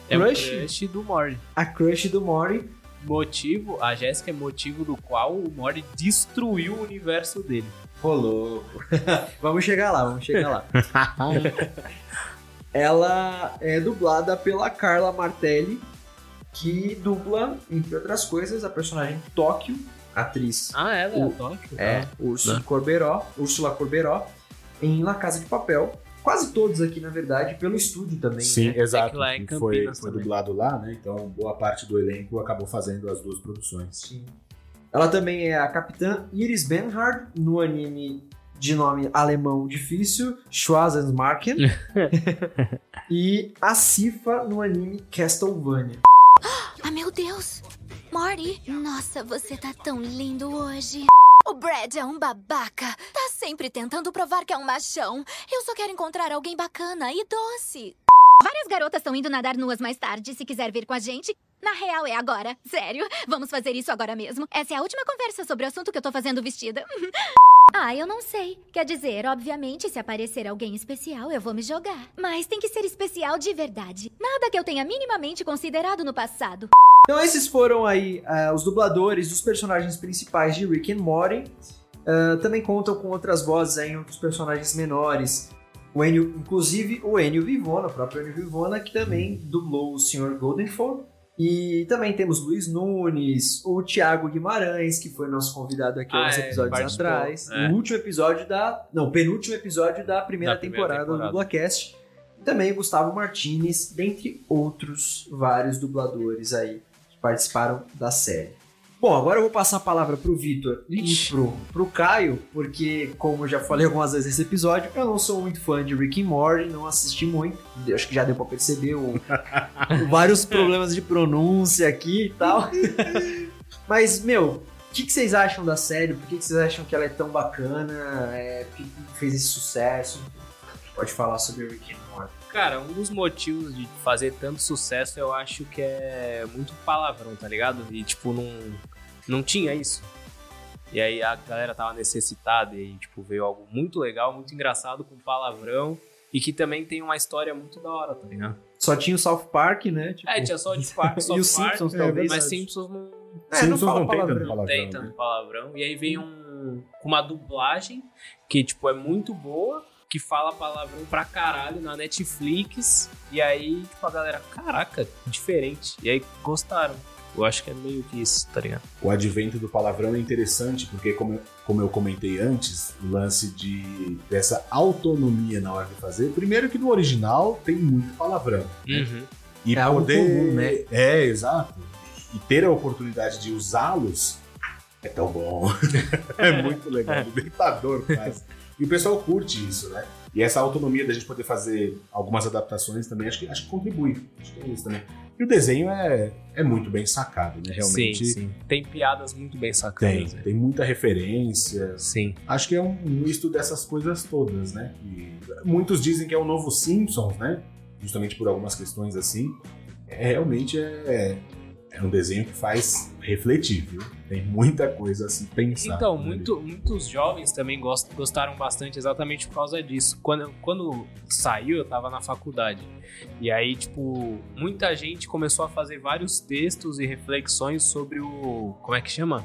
[0.08, 0.48] É o Crush?
[0.52, 1.38] crush do Morty.
[1.56, 2.70] a crush do Morty.
[3.04, 7.66] Motivo, a Jéssica é motivo do qual o Morty destruiu o universo dele.
[8.00, 8.64] Rolou.
[9.42, 10.66] vamos chegar lá, vamos chegar lá.
[12.72, 15.82] Ela é dublada pela Carla Martelli,
[16.54, 19.76] que dubla, entre outras coisas, a personagem Tóquio,
[20.16, 21.70] atriz Ah, ela é O- a Tóquio?
[21.78, 22.08] é Ah.
[22.20, 22.64] Úrsula Né?
[22.66, 24.28] Corberó, Úrsula Corberó,
[24.82, 25.92] em La Casa de Papel.
[26.24, 28.40] Quase todos aqui, na verdade, pelo estúdio também.
[28.40, 28.80] Sim, né?
[28.80, 29.10] exato.
[29.10, 30.98] É que lá em que foi, foi dublado lá, né?
[31.00, 33.96] Então, boa parte do elenco acabou fazendo as duas produções.
[33.96, 34.26] Sim.
[34.92, 38.24] Ela também é a Capitã Iris Benhard no anime
[38.58, 41.58] de nome alemão difícil, Schwarzenmarken.
[43.12, 46.00] e a Cifa no anime Castlevania.
[46.84, 47.62] Ah, meu Deus.
[48.16, 51.06] Morty, nossa, você tá tão lindo hoje.
[51.46, 52.96] O Brad é um babaca.
[53.12, 55.22] Tá sempre tentando provar que é um machão.
[55.52, 57.94] Eu só quero encontrar alguém bacana e doce.
[58.42, 60.34] Várias garotas estão indo nadar nuas mais tarde.
[60.34, 61.36] Se quiser vir com a gente,
[61.66, 62.56] Na real, é agora.
[62.64, 63.08] Sério.
[63.28, 64.48] Vamos fazer isso agora mesmo.
[64.52, 66.86] Essa é a última conversa sobre o assunto que eu tô fazendo vestida.
[67.74, 68.60] ah, eu não sei.
[68.72, 72.08] Quer dizer, obviamente, se aparecer alguém especial, eu vou me jogar.
[72.16, 74.12] Mas tem que ser especial de verdade.
[74.22, 76.70] Nada que eu tenha minimamente considerado no passado.
[77.04, 81.46] Então esses foram aí uh, os dubladores dos personagens principais de Rick and Morty.
[82.02, 85.50] Uh, também contam com outras vozes aí, outros personagens menores.
[85.96, 90.38] O Enio, inclusive o Enio Vivona, o próprio Enio Vivona, que também dublou o Sr.
[90.38, 91.15] Goldenford.
[91.38, 96.38] E também temos Luiz Nunes, o Thiago Guimarães, que foi nosso convidado aqui Ah, uns
[96.38, 97.50] é, episódios atrás.
[97.52, 97.68] é.
[97.68, 98.86] O último episódio da.
[98.94, 101.24] Não, penúltimo episódio da primeira, Da primeira temporada, temporada.
[101.24, 101.96] do Dublacast.
[102.40, 108.52] E também o Gustavo Martinez, dentre outros vários dubladores aí que participaram da série.
[109.00, 113.44] Bom, agora eu vou passar a palavra pro Vitor e pro, pro Caio, porque, como
[113.44, 116.26] eu já falei algumas vezes nesse episódio, eu não sou muito fã de Rick and
[116.26, 117.58] Morty, não assisti muito.
[117.94, 119.20] Acho que já deu pra perceber o,
[120.10, 122.72] vários problemas de pronúncia aqui e tal.
[123.88, 126.14] Mas, meu, o que, que vocês acham da série?
[126.14, 127.94] Por que, que vocês acham que ela é tão bacana?
[128.34, 128.86] É, por que
[129.20, 130.22] fez esse sucesso?
[130.96, 132.05] Pode falar sobre Rick and Morty.
[132.56, 137.50] Cara, um dos motivos de fazer tanto sucesso eu acho que é muito palavrão, tá
[137.50, 137.86] ligado?
[137.92, 138.50] E tipo, não,
[139.28, 140.02] não tinha isso.
[140.94, 145.04] E aí a galera tava necessitada e aí, tipo, veio algo muito legal, muito engraçado
[145.04, 145.98] com palavrão
[146.32, 148.56] e que também tem uma história muito da hora, tá ligado?
[148.80, 150.14] Só tinha o South Park, né?
[150.14, 152.32] Tipo- É, tinha só de Park, e os Simpsons, talvez.
[152.32, 153.12] Mas Simpsons não.
[153.52, 154.56] É, não Simpsons fala não tem tanto palavrão.
[154.56, 155.78] Não tem tanto palavrão.
[155.78, 156.82] E aí vem um.
[157.02, 158.02] com uma dublagem
[158.48, 159.84] que, tipo, é muito boa,
[160.16, 163.10] que fala palavrão pra caralho na Netflix.
[163.34, 165.98] E aí, tipo, a galera, caraca, diferente.
[166.02, 166.96] E aí gostaram.
[167.38, 168.82] Eu acho que é meio que isso, tá ligado?
[169.02, 173.48] O advento do palavrão é interessante porque, como eu, como eu comentei antes, o lance
[173.48, 176.30] de dessa autonomia na hora de fazer.
[176.30, 178.66] Primeiro que no original tem muito palavrão.
[178.88, 179.00] né?
[179.02, 179.24] Uhum.
[179.66, 180.86] E É algo poder, comum, né?
[180.90, 181.74] É, exato.
[182.34, 184.38] E ter a oportunidade de usá-los
[185.04, 185.70] é tão bom.
[186.38, 188.44] é muito legal, libertador quase.
[188.80, 190.04] E o pessoal curte isso, né?
[190.34, 194.18] E essa autonomia da gente poder fazer algumas adaptações também, acho que, acho que contribui.
[194.42, 195.02] Acho que é isso também.
[195.40, 197.74] E o desenho é, é muito bem sacado, né?
[197.74, 198.26] Realmente.
[198.26, 198.52] Sim, sim.
[198.68, 200.34] Tem piadas muito bem Tem, sacadas.
[200.34, 200.42] né?
[200.44, 201.98] tem muita referência.
[201.98, 202.36] Sim.
[202.48, 204.94] Acho que é um misto dessas coisas todas, né?
[205.04, 205.32] E
[205.64, 207.62] muitos dizem que é o novo Simpsons, né?
[208.02, 209.50] Justamente por algumas questões assim.
[210.08, 211.38] É, realmente é,
[211.92, 214.02] é um desenho que faz refletir, viu?
[214.30, 215.96] Tem muita coisa a se pensar.
[215.96, 220.20] Então, muito- muitos jovens também gost- gostaram bastante exatamente por causa disso.
[220.22, 222.82] Quando, quando saiu, eu tava na faculdade.
[223.42, 228.76] E aí, tipo, muita gente começou a fazer vários textos e reflexões sobre o.
[228.82, 229.44] Como é que chama?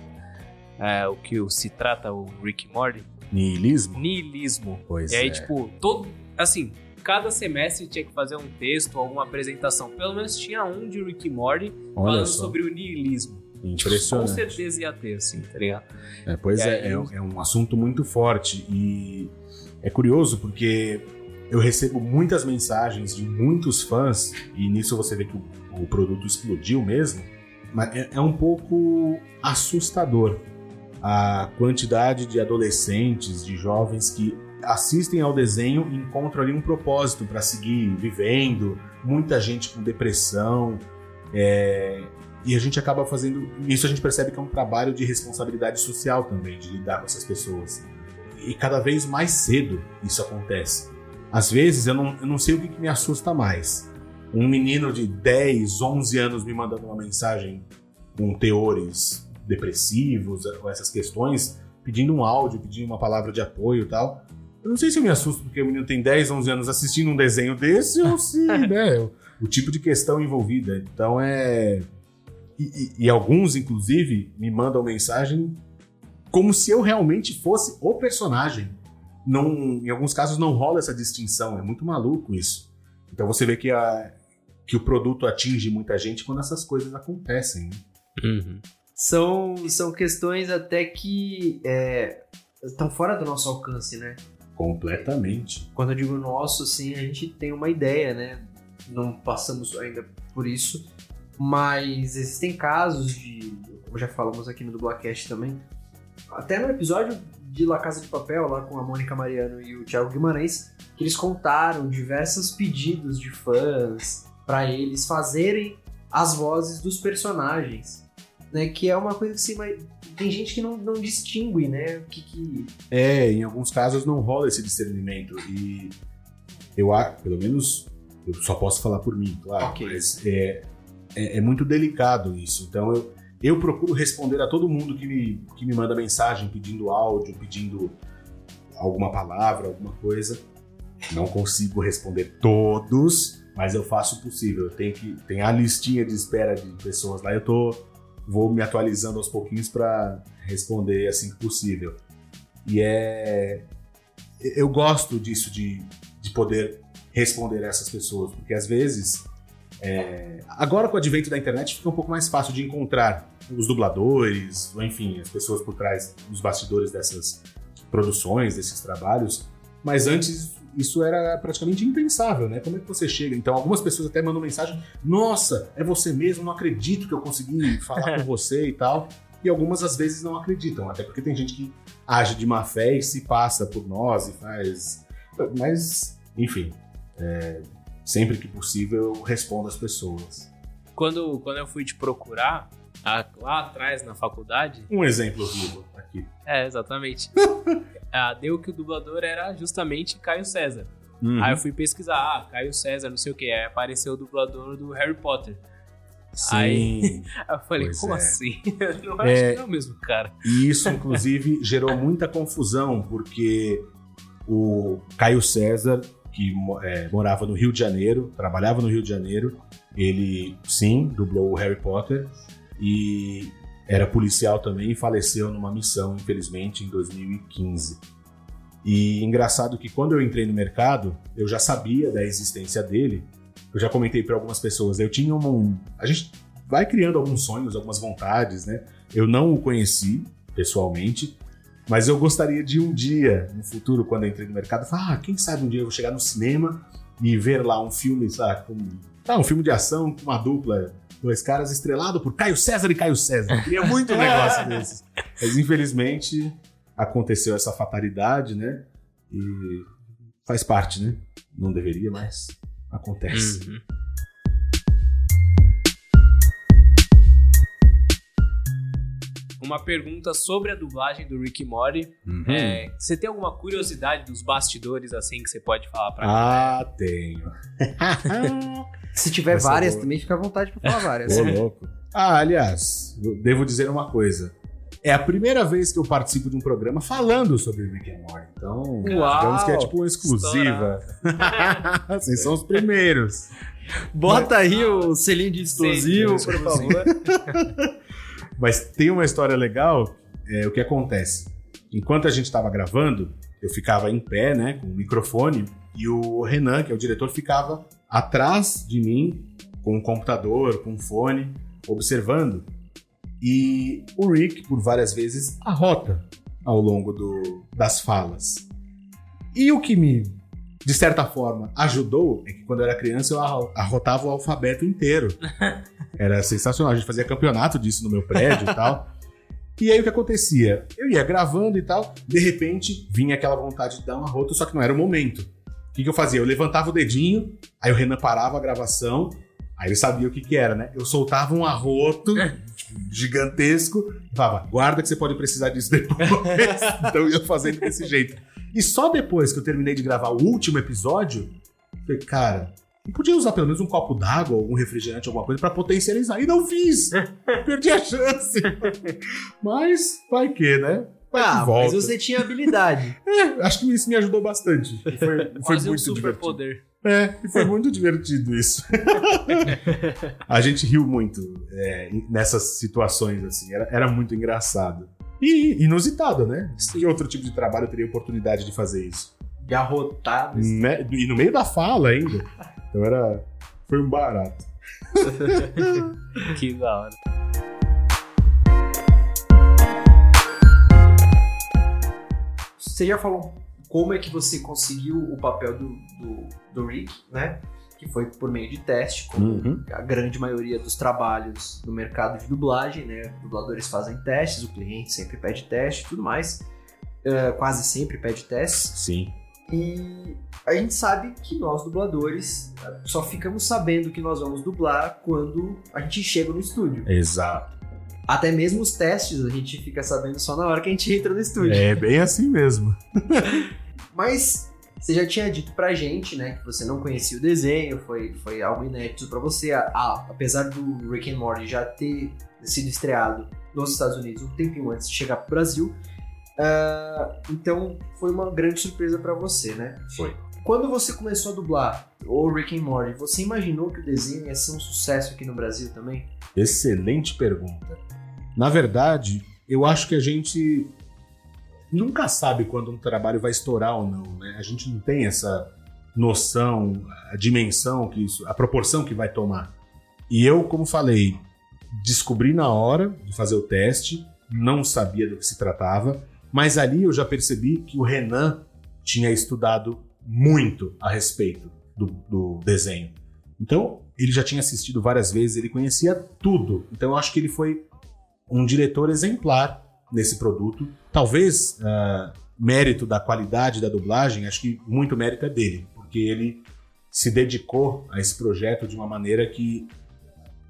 [0.79, 3.05] É, o que se trata o Rick Morty?
[3.33, 3.99] Nihilismo?
[3.99, 4.81] Nihilismo.
[4.89, 5.31] Pois e aí, é.
[5.31, 6.09] tipo, todo.
[6.39, 6.73] Assim,
[7.05, 9.91] cada semestre tinha que fazer um texto, alguma apresentação.
[9.91, 12.43] Pelo menos tinha um de Rick Morty Olha falando só.
[12.45, 13.40] sobre o nihilismo.
[13.63, 14.29] Impressionante.
[14.31, 15.85] Com certeza ia ter, assim, tá ligado?
[16.27, 19.29] É, pois é, aí- é, um- é um assunto muito forte e
[19.83, 21.01] é curioso porque
[21.51, 25.43] eu recebo muitas mensagens de muitos fãs e nisso você vê que o,
[25.83, 27.23] o produto explodiu mesmo,
[27.75, 30.39] mas é, é um pouco assustador
[31.03, 37.25] a quantidade de adolescentes, de jovens que assistem ao desenho e encontram ali um propósito
[37.25, 40.79] para seguir vivendo, muita gente com depressão,
[41.33, 42.03] é,
[42.45, 43.49] e a gente acaba fazendo.
[43.67, 47.07] Isso a gente percebe que é um trabalho de responsabilidade social também, de lidar com
[47.07, 47.85] essas pessoas.
[48.39, 50.91] E cada vez mais cedo isso acontece.
[51.31, 53.91] Às vezes eu não, eu não sei o que, que me assusta mais.
[54.33, 57.65] Um menino de 10, 11 anos me mandando uma mensagem
[58.17, 63.87] com teores depressivos, ou essas questões, pedindo um áudio, pedindo uma palavra de apoio e
[63.87, 64.25] tal.
[64.63, 67.11] Eu não sei se eu me assusto porque o menino tem 10, 11 anos assistindo
[67.11, 69.11] um desenho desse ou se, né, o,
[69.43, 70.77] o tipo de questão envolvida.
[70.93, 71.81] Então é.
[72.61, 75.57] E, e- e alguns, inclusive, me mandam mensagem
[76.31, 78.69] como se eu realmente fosse o personagem.
[79.27, 79.49] Não,
[79.83, 82.71] em alguns casos não rola essa distinção, é muito maluco isso.
[83.13, 84.13] Então você vê que, a,
[84.67, 87.71] que o produto atinge muita gente quando essas coisas acontecem.
[87.71, 87.77] né?
[88.95, 92.23] São, são questões até que é,
[92.63, 94.15] estão fora do nosso alcance, né?
[94.55, 95.71] Completamente.
[95.75, 98.43] Quando eu digo nosso, assim, a gente tem uma ideia, né?
[98.89, 100.05] Não passamos ainda
[100.35, 100.87] por isso,
[101.43, 105.59] mas existem casos de, como já falamos aqui no Dublacast também,
[106.33, 109.83] até no episódio de La Casa de Papel, lá com a Mônica Mariano e o
[109.83, 115.79] Thiago Guimarães, que eles contaram diversos pedidos de fãs para eles fazerem
[116.13, 118.05] as vozes dos personagens,
[118.53, 118.69] né?
[118.69, 119.79] Que é uma coisa que vai...
[120.19, 121.97] tem gente que não, não distingue, né?
[121.97, 125.39] O que, que É, em alguns casos não rola esse discernimento.
[125.49, 125.89] E
[126.77, 127.87] eu acho, pelo menos,
[128.27, 129.69] eu só posso falar por mim, claro.
[129.69, 129.87] Ok.
[129.87, 130.69] Mas é,
[131.15, 132.67] é, é muito delicado isso.
[132.69, 136.91] Então eu, eu procuro responder a todo mundo que me, que me manda mensagem pedindo
[136.91, 137.91] áudio, pedindo
[138.77, 140.39] alguma palavra, alguma coisa.
[141.13, 144.65] Não consigo responder todos, mas eu faço o possível.
[144.65, 147.33] Eu tenho que tem a listinha de espera de pessoas lá.
[147.33, 147.75] Eu tô
[148.29, 151.97] vou me atualizando aos pouquinhos para responder assim que possível.
[152.67, 153.65] E é
[154.41, 155.83] eu gosto disso de,
[156.21, 156.81] de poder
[157.13, 159.25] responder a essas pessoas, porque às vezes
[159.83, 163.67] é, agora com o advento da internet fica um pouco mais fácil de encontrar os
[163.67, 167.43] dubladores, ou enfim, as pessoas por trás dos bastidores dessas
[167.91, 169.49] produções, desses trabalhos.
[169.83, 172.61] Mas antes isso era praticamente impensável, né?
[172.61, 173.35] Como é que você chega?
[173.35, 177.81] Então, algumas pessoas até mandam mensagem: Nossa, é você mesmo, não acredito que eu consegui
[177.81, 179.09] falar com você e tal.
[179.43, 181.73] E algumas às vezes não acreditam, até porque tem gente que
[182.07, 185.07] age de má fé e se passa por nós e faz.
[185.59, 186.71] Mas, enfim,
[187.19, 187.63] é...
[188.11, 190.51] sempre que possível eu respondo às pessoas.
[190.97, 192.69] Quando, quando eu fui te procurar,
[193.41, 194.85] lá atrás na faculdade.
[194.91, 196.27] Um exemplo vivo aqui.
[196.45, 197.31] É, exatamente.
[198.13, 200.87] ah, deu que o dublador era justamente Caio César.
[201.23, 201.43] Uhum.
[201.43, 203.51] Aí eu fui pesquisar, ah, Caio César, não sei o que.
[203.51, 205.57] Aí apareceu o dublador do Harry Potter.
[206.33, 206.57] Sim.
[206.57, 208.17] Aí eu falei, Pois como é.
[208.17, 208.61] assim?
[208.81, 209.51] Eu não acho É.
[209.51, 210.33] que não é o mesmo cara.
[210.45, 213.81] E isso, inclusive, gerou muita confusão, porque
[214.49, 216.01] o Caio César,
[216.33, 216.53] que
[216.83, 219.59] é, morava no Rio de Janeiro, trabalhava no Rio de Janeiro,
[219.97, 222.29] ele, sim, dublou o Harry Potter
[222.81, 223.49] e
[223.89, 227.99] era policial também e faleceu numa missão, infelizmente, em 2015.
[228.85, 233.23] E engraçado que quando eu entrei no mercado, eu já sabia da existência dele.
[233.75, 235.77] Eu já comentei para algumas pessoas, eu tinha um.
[235.99, 236.31] A gente
[236.67, 238.85] vai criando alguns sonhos, algumas vontades, né?
[239.15, 240.25] Eu não o conheci
[240.55, 241.37] pessoalmente,
[241.91, 245.17] mas eu gostaria de um dia, no futuro, quando eu entrei no mercado, falar, ah,
[245.17, 246.87] quem sabe um dia eu vou chegar no cinema
[247.21, 248.79] e ver lá um filme, sabe, com,
[249.25, 252.95] tá, um filme de ação com uma dupla, dois caras estrelado por Caio César e
[252.95, 253.53] Caio César.
[253.53, 255.05] Eu queria muito um negócio desses.
[255.43, 256.55] Mas infelizmente
[256.97, 258.85] aconteceu essa fatalidade, né?
[259.33, 259.41] E
[260.47, 261.17] faz parte, né?
[261.59, 262.47] Não deveria, mas
[262.89, 263.69] acontece.
[263.69, 263.81] Uhum.
[269.71, 272.13] Uma pergunta sobre a dublagem do Rick Mori.
[272.27, 272.45] Uhum.
[272.49, 276.81] É, você tem alguma curiosidade dos bastidores assim que você pode falar pra galera?
[276.81, 277.53] Ah, tenho.
[279.15, 280.03] Se tiver Essa é várias boa.
[280.03, 281.39] também, fica à vontade pra falar várias.
[281.39, 281.89] Ô, louco.
[282.13, 284.53] Ah, aliás, devo dizer uma coisa.
[285.05, 288.49] É a primeira vez que eu participo de um programa falando sobre Rick and Morty.
[288.57, 289.39] Então, Uau!
[289.39, 290.99] digamos que é tipo uma exclusiva.
[292.11, 293.51] Vocês são os primeiros.
[294.13, 296.93] Bota aí o selinho de explosivo, Sim, por exclusivo.
[296.93, 298.00] favor.
[298.61, 300.15] Mas tem uma história legal.
[300.49, 301.49] É, o que acontece?
[301.93, 303.33] Enquanto a gente estava gravando,
[303.63, 305.65] eu ficava em pé, né, com o microfone,
[305.97, 309.45] e o Renan, que é o diretor, ficava atrás de mim,
[309.83, 311.53] com um computador, com um fone,
[311.89, 312.65] observando.
[313.43, 316.23] E o Rick, por várias vezes, arrota
[316.65, 318.69] ao longo do- das falas.
[319.57, 320.23] E o que me,
[320.85, 324.85] de certa forma, ajudou é que quando eu era criança eu arro- arrotava o alfabeto
[324.85, 325.29] inteiro.
[326.19, 326.93] Era sensacional.
[326.93, 329.11] A gente fazia campeonato disso no meu prédio e tal.
[329.81, 330.85] E aí o que acontecia?
[330.99, 334.67] Eu ia gravando e tal, de repente vinha aquela vontade de dar um arroto, só
[334.67, 335.39] que não era o momento.
[335.39, 336.39] O que, que eu fazia?
[336.41, 339.31] Eu levantava o dedinho, aí o Renan parava a gravação,
[339.79, 340.91] aí ele sabia o que, que era, né?
[340.95, 342.35] Eu soltava um arroto
[342.77, 346.29] tipo, gigantesco e falava, guarda que você pode precisar disso depois.
[347.09, 348.37] então eu ia fazendo desse jeito.
[348.75, 351.49] E só depois que eu terminei de gravar o último episódio,
[351.93, 352.73] eu falei, cara,
[353.07, 356.41] eu podia usar pelo menos um copo d'água ou um refrigerante, alguma coisa, pra potencializar.
[356.41, 357.11] E não fiz!
[357.67, 358.61] Perdi a chance!
[359.63, 361.07] Mas vai que, né?
[361.33, 363.17] Vai Ah, que mas você tinha habilidade.
[363.31, 364.95] É, acho que isso me ajudou bastante.
[365.07, 366.17] E Foi, foi Quase um muito divertido.
[366.17, 366.85] superpoder.
[367.03, 368.85] É, e foi muito divertido isso.
[370.47, 371.41] a gente riu muito
[371.73, 373.73] é, nessas situações, assim.
[373.73, 375.09] Era, era muito engraçado.
[375.41, 376.75] E inusitado, né?
[376.93, 379.35] Que outro tipo de trabalho teria oportunidade de fazer isso?
[379.63, 380.55] De arrotar.
[380.57, 381.07] Né?
[381.11, 382.45] E no meio da fala ainda.
[382.89, 383.43] Então era.
[383.89, 384.65] Foi um barato.
[386.59, 387.11] que da hora.
[392.79, 393.55] Você já falou
[393.89, 397.61] como é que você conseguiu o papel do, do, do Rick, né?
[398.01, 399.85] Que foi por meio de teste, como Uhum.
[399.93, 403.35] a grande maioria dos trabalhos no mercado de dublagem, né?
[403.43, 406.61] Dubladores fazem testes, o cliente sempre pede teste e tudo mais.
[407.23, 408.99] Eh, quase sempre pede testes.
[409.01, 409.31] Sim.
[409.71, 410.35] E
[410.67, 412.73] a gente sabe que nós, dubladores,
[413.05, 417.05] só ficamos sabendo que nós vamos dublar quando a gente chega no estúdio.
[417.07, 417.79] Exato.
[418.27, 421.35] Até mesmo os testes a gente fica sabendo só na hora que a gente entra
[421.35, 421.75] no estúdio.
[421.75, 422.97] É bem assim mesmo.
[424.17, 424.70] Mas
[425.01, 428.61] Você já tinha dito pra gente, né, que você não conhecia o desenho, foi, foi
[428.61, 432.31] algo inédito pra você, a- a- apesar do Rick and Morty já ter
[432.63, 435.95] sido estreado nos Estados Unidos um tempinho antes de chegar pro Brasil.
[436.59, 439.99] Ah, então foi uma grande surpresa pra você, né?
[440.17, 440.37] Foi.
[440.65, 444.55] Quando você começou a dublar o Rick and Morty, você imaginou que o desenho ia
[444.55, 446.27] ser um sucesso aqui no Brasil também?
[446.55, 447.97] Excelente pergunta.
[448.55, 450.87] Na verdade, eu acho que a gente
[451.93, 454.57] nunca sabe quando um trabalho vai estourar ou não, né?
[454.59, 455.71] A gente não tem essa
[456.15, 456.93] noção,
[457.31, 459.73] a dimensão que isso, a proporção que vai tomar.
[460.31, 461.37] E eu, como falei,
[462.05, 466.23] descobri na hora de fazer o teste, não sabia do que se tratava,
[466.53, 468.63] mas ali eu já percebi que o Renan
[469.03, 473.13] tinha estudado muito a respeito do, do desenho.
[473.61, 476.87] Então, ele já tinha assistido várias vezes, ele conhecia tudo.
[476.93, 477.85] Então, eu acho que ele foi
[478.51, 479.83] um diretor exemplar
[480.13, 480.89] nesse produto.
[481.13, 486.63] Talvez ah, mérito da qualidade da dublagem, acho que muito mérito é dele, porque ele
[487.11, 489.89] se dedicou a esse projeto de uma maneira que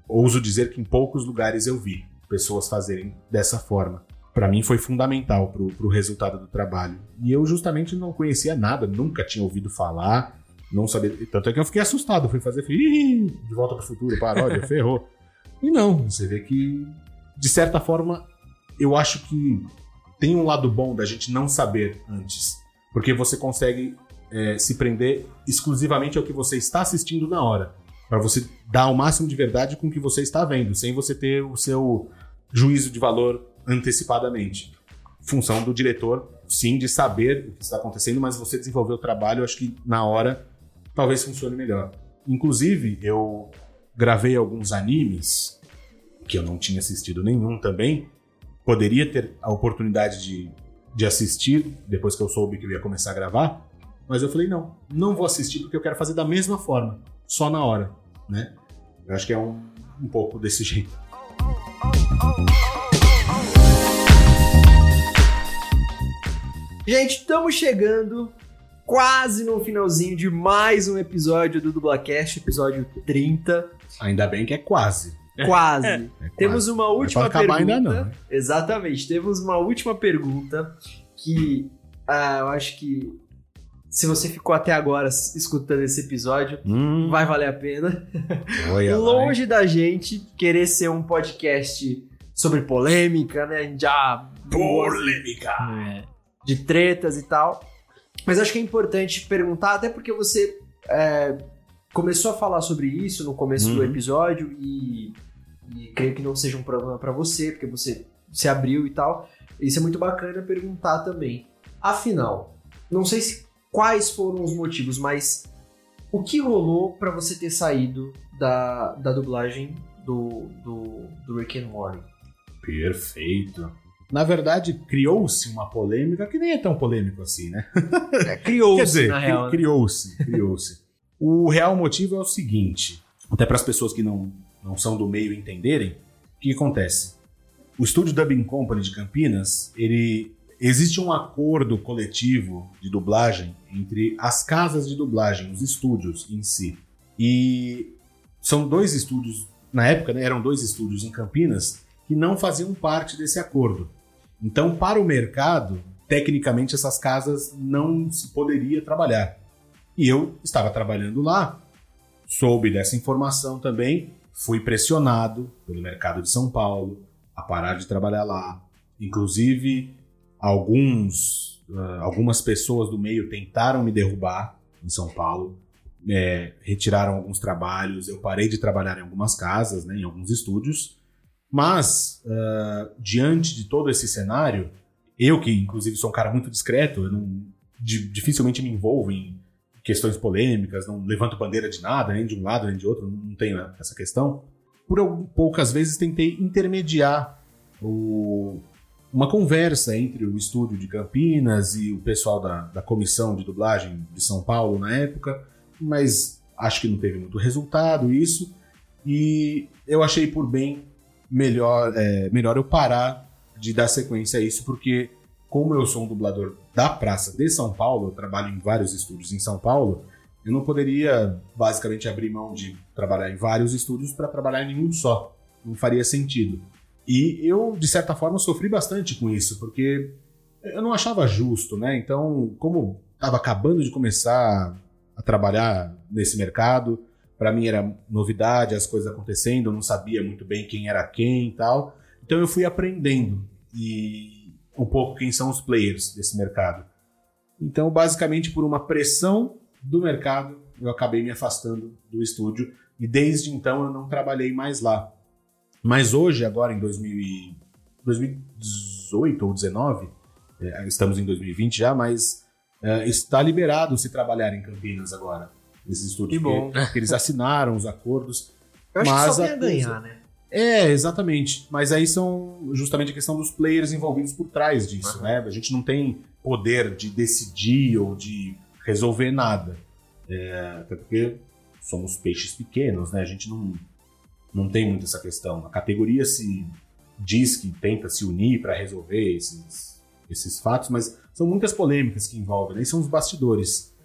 [0.07, 4.03] ouso dizer que em poucos lugares eu vi pessoas fazerem dessa forma.
[4.33, 6.97] Para mim foi fundamental pro, pro resultado do trabalho.
[7.21, 10.39] E eu justamente não conhecia nada, nunca tinha ouvido falar,
[10.71, 11.13] não sabia.
[11.29, 14.63] Tanto é que eu fiquei assustado, fui fazer, fui, "Ih, de volta pro futuro, paródia,
[14.65, 15.05] ferrou.
[15.61, 16.87] E não, você vê que,
[17.37, 18.25] de certa forma,
[18.81, 19.63] eu acho que
[20.19, 22.57] tem um lado bom da gente não saber antes.
[22.91, 23.95] Porque você consegue
[24.31, 27.75] é, se prender exclusivamente ao que você está assistindo na hora.
[28.09, 31.15] Para você dar o máximo de verdade com o que você está vendo, sem você
[31.15, 32.09] ter o seu
[32.51, 34.73] juízo de valor antecipadamente.
[35.21, 39.39] Função do diretor, sim, de saber o que está acontecendo, mas você desenvolver o trabalho,
[39.39, 40.45] eu acho que na hora
[40.93, 41.91] talvez funcione melhor.
[42.27, 43.49] Inclusive, eu
[43.95, 45.59] gravei alguns animes
[46.27, 48.09] que eu não tinha assistido nenhum também.
[48.71, 50.49] Poderia ter a oportunidade de,
[50.95, 53.69] de assistir depois que eu soube que eu ia começar a gravar,
[54.07, 56.97] mas eu falei: não, não vou assistir porque eu quero fazer da mesma forma,
[57.27, 57.91] só na hora,
[58.29, 58.53] né?
[59.05, 59.61] Eu acho que é um,
[60.01, 60.89] um pouco desse jeito.
[66.87, 68.31] Gente, estamos chegando
[68.85, 73.69] quase no finalzinho de mais um episódio do Dublacast, episódio 30.
[73.99, 75.19] Ainda bem que é quase.
[75.45, 75.87] Quase.
[75.87, 76.11] É quase.
[76.37, 77.55] Temos uma é última pergunta.
[77.57, 78.11] ainda não, né?
[78.29, 79.07] Exatamente.
[79.07, 80.75] Temos uma última pergunta
[81.15, 81.69] que
[82.07, 83.19] ah, eu acho que
[83.89, 87.09] se você ficou até agora escutando esse episódio, Hum.
[87.09, 88.07] vai valer a pena.
[88.71, 93.57] Olha lá, Longe da gente querer ser um podcast sobre polêmica, né?
[93.57, 95.53] A gente Já Polêmica!
[96.45, 97.63] de tretas e tal.
[98.25, 100.57] Mas acho que é importante perguntar, até porque você
[100.89, 101.37] é,
[101.93, 103.85] começou a falar sobre isso no começo do Uhum.
[103.85, 105.13] episódio e,
[105.75, 109.29] e creio que não seja um problema pra você, porque você se abriu e tal.
[109.59, 111.47] Isso é muito bacana perguntar também.
[111.81, 112.55] Afinal,
[112.89, 115.43] não sei se quais foram os motivos, mas
[116.11, 119.75] o que rolou pra você ter saído da, da dublagem
[120.05, 122.01] do, do, do Rick and Morty?
[122.65, 123.71] Perfeito.
[124.11, 127.65] Na verdade, criou-se uma polêmica que nem é tão polêmico assim, né?
[128.43, 129.51] criou-se, Quer dizer, na cri- real, né?
[129.51, 130.80] criou-se, criou-se.
[131.23, 134.31] O real motivo é o seguinte, até para as pessoas que não,
[134.63, 137.13] não são do meio entenderem, o que acontece?
[137.77, 144.43] O estúdio Dubbing Company de Campinas, ele existe um acordo coletivo de dublagem entre as
[144.43, 146.75] casas de dublagem, os estúdios em si.
[147.19, 147.93] E
[148.41, 153.15] são dois estúdios, na época né, eram dois estúdios em Campinas que não faziam parte
[153.15, 153.87] desse acordo.
[154.41, 159.40] Então, para o mercado, tecnicamente essas casas não se poderia trabalhar.
[160.01, 161.61] E eu estava trabalhando lá,
[162.25, 168.23] soube dessa informação também, fui pressionado pelo mercado de São Paulo a parar de trabalhar
[168.23, 168.59] lá.
[168.99, 169.95] Inclusive,
[170.39, 175.59] alguns, ah, algumas pessoas do meio tentaram me derrubar em São Paulo,
[176.09, 180.97] é, retiraram alguns trabalhos, eu parei de trabalhar em algumas casas, né, em alguns estúdios,
[181.51, 184.71] mas ah, diante de todo esse cenário,
[185.19, 187.45] eu que inclusive sou um cara muito discreto, eu não,
[187.79, 189.39] di- dificilmente me envolvo em
[189.83, 193.35] questões polêmicas, não levanto bandeira de nada, nem de um lado nem de outro, não
[193.35, 194.43] tenho essa questão.
[194.87, 194.99] Por
[195.35, 197.41] poucas vezes tentei intermediar
[197.81, 198.59] o-
[199.11, 204.05] uma conversa entre o estúdio de Campinas e o pessoal da, da comissão de dublagem
[204.13, 205.45] de São Paulo na época,
[205.79, 208.55] mas acho que não teve muito resultado isso,
[209.05, 210.83] e eu achei por bem
[211.29, 213.27] melhor, é, melhor eu parar
[213.59, 215.09] de dar sequência a isso, porque
[215.51, 219.33] como eu sou um dublador da Praça de São Paulo, eu trabalho em vários estúdios
[219.33, 220.05] em São Paulo,
[220.45, 224.91] eu não poderia basicamente abrir mão de trabalhar em vários estúdios para trabalhar em um
[224.93, 225.35] só.
[225.63, 226.59] Não faria sentido.
[227.05, 230.11] E eu, de certa forma, sofri bastante com isso, porque
[230.63, 231.97] eu não achava justo, né?
[231.97, 234.75] Então, como estava acabando de começar
[235.15, 236.99] a trabalhar nesse mercado.
[237.37, 241.49] Para mim era novidade, as coisas acontecendo, eu não sabia muito bem quem era quem
[241.49, 241.95] e tal.
[242.23, 243.43] Então eu fui aprendendo
[243.73, 244.40] e
[244.81, 246.85] um pouco quem são os players desse mercado.
[247.59, 253.51] Então, basicamente, por uma pressão do mercado, eu acabei me afastando do estúdio e desde
[253.51, 255.11] então eu não trabalhei mais lá.
[255.83, 257.55] Mas hoje, agora em 2000 e
[258.03, 260.09] 2018 ou 2019,
[260.61, 262.43] é, estamos em 2020 já, mas
[262.81, 265.51] é, está liberado se trabalhar em Campinas agora.
[265.85, 266.37] Nesses estúdios.
[266.37, 266.65] Que bom.
[266.65, 268.51] Porque, porque eles assinaram os acordos.
[268.93, 270.17] Eu acho mas que só a coisa- ganhar, né?
[270.51, 271.65] É, exatamente.
[271.71, 275.37] Mas aí são justamente a questão dos players envolvidos por trás disso, né?
[275.39, 279.77] A gente não tem poder de decidir ou de resolver nada.
[280.29, 281.37] É, até porque
[281.81, 283.21] somos peixes pequenos, né?
[283.21, 283.73] A gente não,
[284.53, 285.65] não tem muito essa questão.
[285.65, 286.65] A categoria se
[287.17, 292.37] diz que tenta se unir para resolver esses, esses fatos, mas são muitas polêmicas que
[292.37, 292.81] envolvem, né?
[292.81, 293.95] E são os bastidores.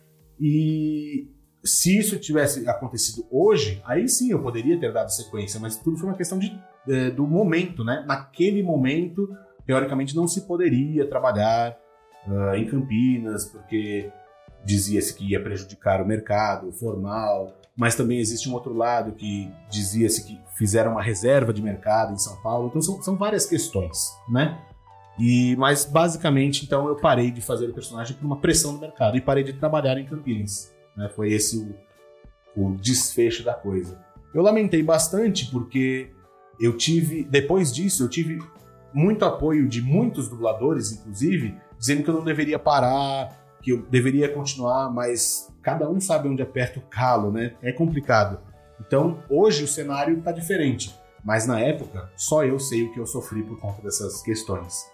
[0.41, 1.27] E
[1.67, 6.09] se isso tivesse acontecido hoje, aí sim eu poderia ter dado sequência, mas tudo foi
[6.09, 6.59] uma questão de,
[6.89, 8.05] eh, do momento, né?
[8.07, 9.29] Naquele momento,
[9.67, 11.77] teoricamente, não se poderia trabalhar
[12.29, 14.11] ah, em Campinas, porque
[14.65, 20.25] dizia-se que ia prejudicar o mercado formal, mas também existe um outro lado que dizia-se
[20.25, 24.59] que fizeram uma reserva de mercado em São Paulo, então são, são várias questões, né?
[25.19, 29.17] E, mas basicamente, então, eu parei de fazer o personagem por uma pressão do mercado
[29.17, 30.75] e parei de trabalhar em Campinas.
[30.97, 31.09] Né?
[31.15, 31.75] Foi esse o,
[32.57, 34.01] o desfecho da coisa.
[34.35, 36.11] Eu lamentei bastante porque
[36.61, 38.39] eu tive, depois disso, eu tive
[38.93, 44.29] muito apoio de muitos dubladores, inclusive, dizendo que eu não deveria parar, que eu deveria
[44.29, 47.55] continuar, mas cada um sabe onde aperta o calo, né?
[47.61, 48.41] É complicado.
[48.81, 50.95] Então, hoje o cenário tá diferente,
[51.25, 54.85] mas na época, só eu sei o que eu sofri por conta dessas questões.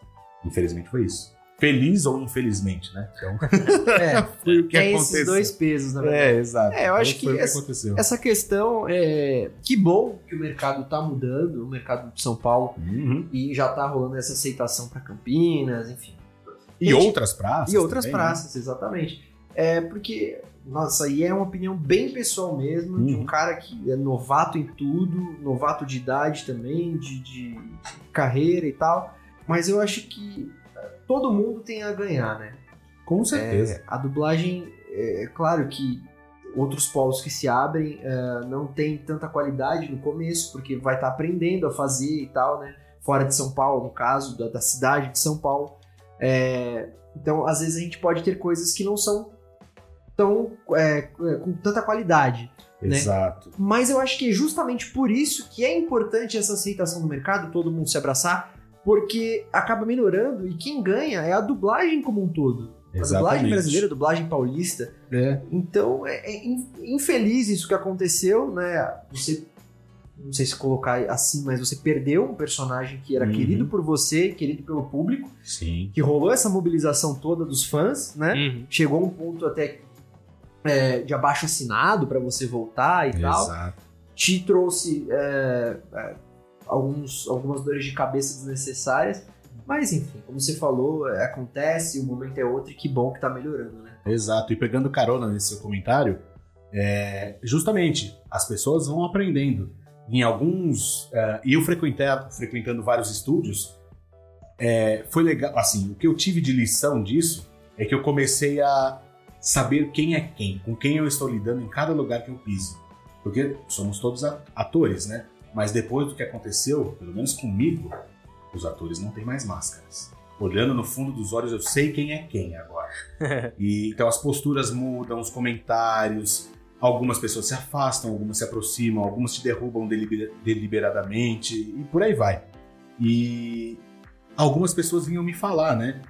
[0.44, 1.32] Infelizmente foi isso.
[1.62, 3.08] Feliz ou infelizmente, né?
[3.16, 3.38] Então,
[3.94, 5.14] É, foi o que é aconteceu.
[5.20, 6.22] esses dois pesos, na verdade.
[6.24, 6.74] É, exato.
[6.74, 7.94] É, eu acho que o que essa, aconteceu.
[7.96, 9.48] essa questão é.
[9.62, 13.28] Que bom que o mercado tá mudando, o mercado de São Paulo, Uhum.
[13.32, 16.16] e já tá rolando essa aceitação para Campinas, enfim.
[16.80, 18.24] E Gente, outras praças E outras também, né?
[18.24, 19.32] praças, exatamente.
[19.54, 23.24] É porque, nossa, aí é uma opinião bem pessoal mesmo, de um Uhum.
[23.24, 27.60] cara que é novato em tudo, novato de idade também, de, de
[28.12, 29.16] carreira e tal.
[29.46, 30.50] Mas eu acho que
[31.07, 32.55] todo mundo tem a ganhar, né?
[33.05, 33.74] Com certeza.
[33.74, 36.03] É, a dublagem, é claro que
[36.55, 41.09] outros polos que se abrem é, não tem tanta qualidade no começo, porque vai estar
[41.09, 42.76] aprendendo a fazer e tal, né?
[43.01, 45.76] Fora de São Paulo, no caso, da, da cidade de São Paulo.
[46.20, 49.33] É, então, às vezes, a gente pode ter coisas que não são
[50.16, 52.51] tão é, com tanta qualidade.
[52.80, 52.97] né?
[52.97, 53.51] Exato.
[53.59, 57.51] Mas eu acho que é justamente por isso que é importante essa aceitação no mercado,
[57.51, 58.51] todo mundo se abraçar,
[58.85, 62.72] porque acaba melhorando e quem ganha é a dublagem como um todo.
[62.95, 64.93] A dublagem brasileira, a dublagem paulista.
[65.11, 65.41] É.
[65.51, 68.95] Então é, é in- infeliz isso que aconteceu, né?
[69.11, 69.47] Você,
[70.18, 73.33] não sei se colocar assim, mas você perdeu um personagem que era Uhum.
[73.33, 75.91] querido por você, querido pelo público, Sim.
[75.95, 78.35] que rolou essa mobilização toda dos fãs, né?
[78.35, 78.66] Uhum.
[78.68, 79.80] Chegou a um ponto até
[80.64, 83.83] é, de abaixo assinado para você voltar e tal Exato.
[84.14, 86.14] te trouxe é, é,
[86.66, 89.26] alguns, algumas dores de cabeça desnecessárias.
[89.66, 93.20] Mas enfim, como você falou, é, acontece, o momento é outro e que bom que
[93.20, 93.92] tá melhorando, né?
[94.06, 94.52] Exato.
[94.52, 96.18] E pegando carona nesse seu comentário,
[96.72, 99.70] é, justamente, as pessoas vão aprendendo.
[100.08, 101.08] Em alguns.
[101.12, 103.78] é, E eu frequentar, frequentando vários estúdios,
[104.58, 105.56] é, foi legal.
[105.56, 107.48] Assim, o que eu tive de lição disso
[107.78, 109.00] é que eu comecei a
[109.40, 112.80] saber quem é quem, com quem eu estou lidando em cada lugar que eu piso.
[113.22, 115.26] Porque somos todos atores, né?
[115.55, 117.92] Mas depois do que aconteceu, pelo menos comigo,
[118.55, 120.12] os atores não têm mais máscaras.
[120.40, 122.90] Olhando no fundo dos olhos, eu sei quem é quem agora.
[123.59, 126.51] E, então as posturas mudam, os comentários,
[126.81, 132.12] algumas pessoas se afastam, algumas se aproximam, algumas te derrubam deliber- deliberadamente e por aí
[132.14, 132.43] vai.
[133.01, 133.78] E
[134.36, 136.02] algumas pessoas vinham me falar, né?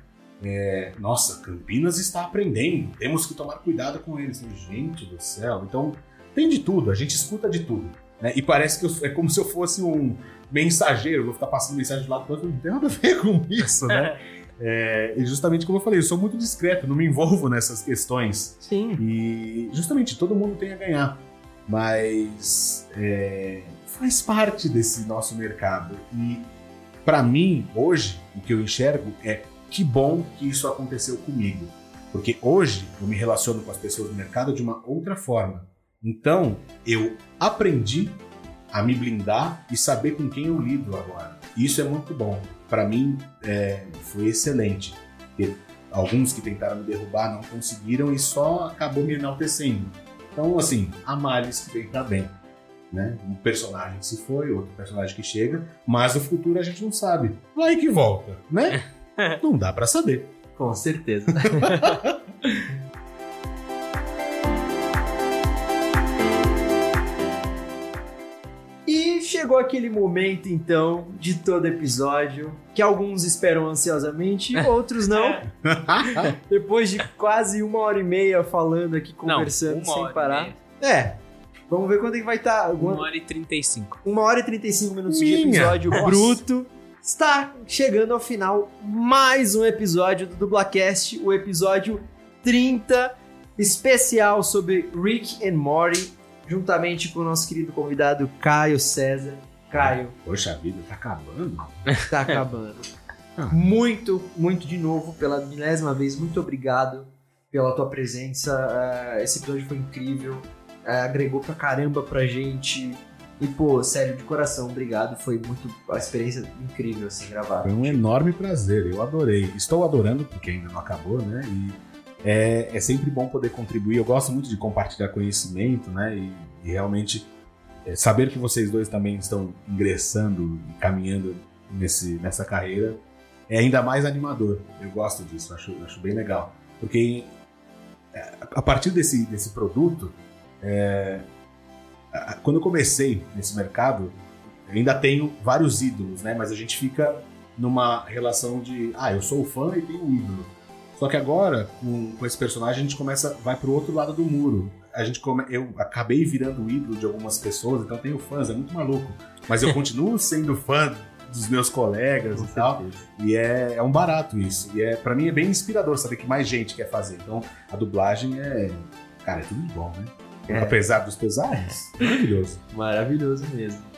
[0.43, 4.45] É, Nossa, Campinas está aprendendo, temos que tomar cuidado com eles.
[4.69, 5.93] Gente do céu, então
[6.35, 7.89] tem de tudo, a gente escuta de tudo.
[8.23, 8.33] Né?
[8.37, 10.17] E parece que eu- é como se eu fosse um
[10.51, 13.45] mensageiro, vou ficar passando mensagem de lado para outro, não tem nada a ver com
[13.51, 14.17] isso, né?
[14.65, 18.57] É, e justamente como eu falei, eu sou muito discreto, não me envolvo nessas questões.
[18.61, 18.93] Sim.
[19.01, 21.19] E justamente todo mundo tem a ganhar.
[21.69, 25.97] Mas é, faz parte desse nosso mercado.
[26.15, 26.41] E
[27.05, 31.67] para mim, hoje, o que eu enxergo é que bom que isso aconteceu comigo.
[32.13, 35.67] Porque hoje eu me relaciono com as pessoas do mercado de uma outra forma.
[36.05, 36.57] Então,
[36.87, 38.11] eu aprendi
[38.73, 41.39] a me blindar e saber com quem eu lido agora.
[41.57, 42.41] Isso é muito bom.
[42.69, 44.95] Para mim, é, foi excelente.
[45.93, 49.87] Alguns que tentaram me derrubar não conseguiram e só acabou me enaltecendo.
[50.33, 52.29] Então, assim, há males que vem pra bem.
[52.91, 53.17] Né?
[53.27, 56.93] Um personagem que se foi, outro personagem que chega, mas o futuro a gente não
[56.93, 57.39] sabe.
[57.55, 58.83] Vai que volta, né?
[59.43, 60.27] não dá pra saber.
[60.57, 61.27] Com certeza.
[69.33, 75.41] chegou aquele momento, então, de todo episódio, que alguns esperam ansiosamente, outros não.
[76.49, 80.43] Depois de quase uma hora e meia falando aqui, conversando uma sem hora e parar.
[80.43, 80.57] meia.
[80.83, 81.17] É.
[81.71, 82.71] Vamos ver quando é que vai estar.
[82.71, 84.01] Uma hora e 35.
[84.05, 86.05] Uma hora e 35 minutos de Minha episódio nossa.
[86.05, 86.67] bruto.
[87.03, 92.01] Está chegando ao final mais um episódio do Dublacast, o episódio
[92.45, 93.17] 30,
[93.59, 96.13] especial sobre Rick and Morty,
[96.53, 99.35] juntamente com o nosso querido convidado Caio César.
[99.71, 101.57] Caio, Poxa vida, tá acabando?
[102.11, 102.77] tá acabando.
[103.51, 107.07] Muito, muito de novo, pela milésima vez, muito obrigado
[107.51, 108.53] pela tua presença.
[109.17, 110.37] eh, esse episódio foi incrível,
[110.85, 112.95] eh, agregou pra caramba pra gente.
[113.41, 115.17] E, pô, sério, de coração, obrigado.
[115.19, 115.75] Foi muito.
[115.91, 117.63] A experiência incrível, assim, gravar.
[117.63, 119.51] Foi um enorme prazer, eu adorei.
[119.57, 121.41] Estou adorando, porque ainda não acabou, né?
[121.47, 121.73] E
[122.25, 123.97] é, é sempre bom poder contribuir.
[123.97, 126.17] Eu gosto muito de compartilhar conhecimento, né?
[126.17, 126.33] E,
[126.65, 127.27] e realmente
[127.85, 131.35] é, saber que vocês dois também estão ingressando e caminhando
[131.71, 132.97] nesse, nessa carreira
[133.49, 134.61] é ainda mais animador.
[134.81, 136.55] Eu gosto disso, acho, acho bem legal.
[136.81, 137.25] Porque
[138.15, 140.13] é, a partir desse, desse produto,
[140.63, 141.21] é,
[142.43, 144.13] quando eu comecei nesse mercado,
[144.69, 146.35] eu ainda tenho vários ídolos, né?
[146.35, 147.23] Mas a gente fica
[147.59, 150.47] numa relação de, ah, eu sou fã e tenho um ídolo.
[150.99, 154.25] Só que agora, com, com esse personagem, a gente começa, vai pro outro lado do
[154.25, 154.71] muro.
[154.95, 158.51] A gente come, eu acabei virando o ídolo de algumas pessoas, então eu tenho fãs,
[158.51, 159.11] é muito maluco.
[159.49, 160.95] Mas eu continuo sendo fã
[161.33, 162.85] dos meus colegas e tal.
[163.19, 164.71] E é, é um barato isso.
[164.75, 167.17] E é, para mim é bem inspirador saber que mais gente quer fazer.
[167.17, 168.71] Então a dublagem é.
[169.25, 170.05] Cara, é tudo bom, né?
[170.49, 170.59] É.
[170.59, 172.59] Apesar dos pesares, maravilhoso.
[172.75, 173.92] Maravilhoso mesmo.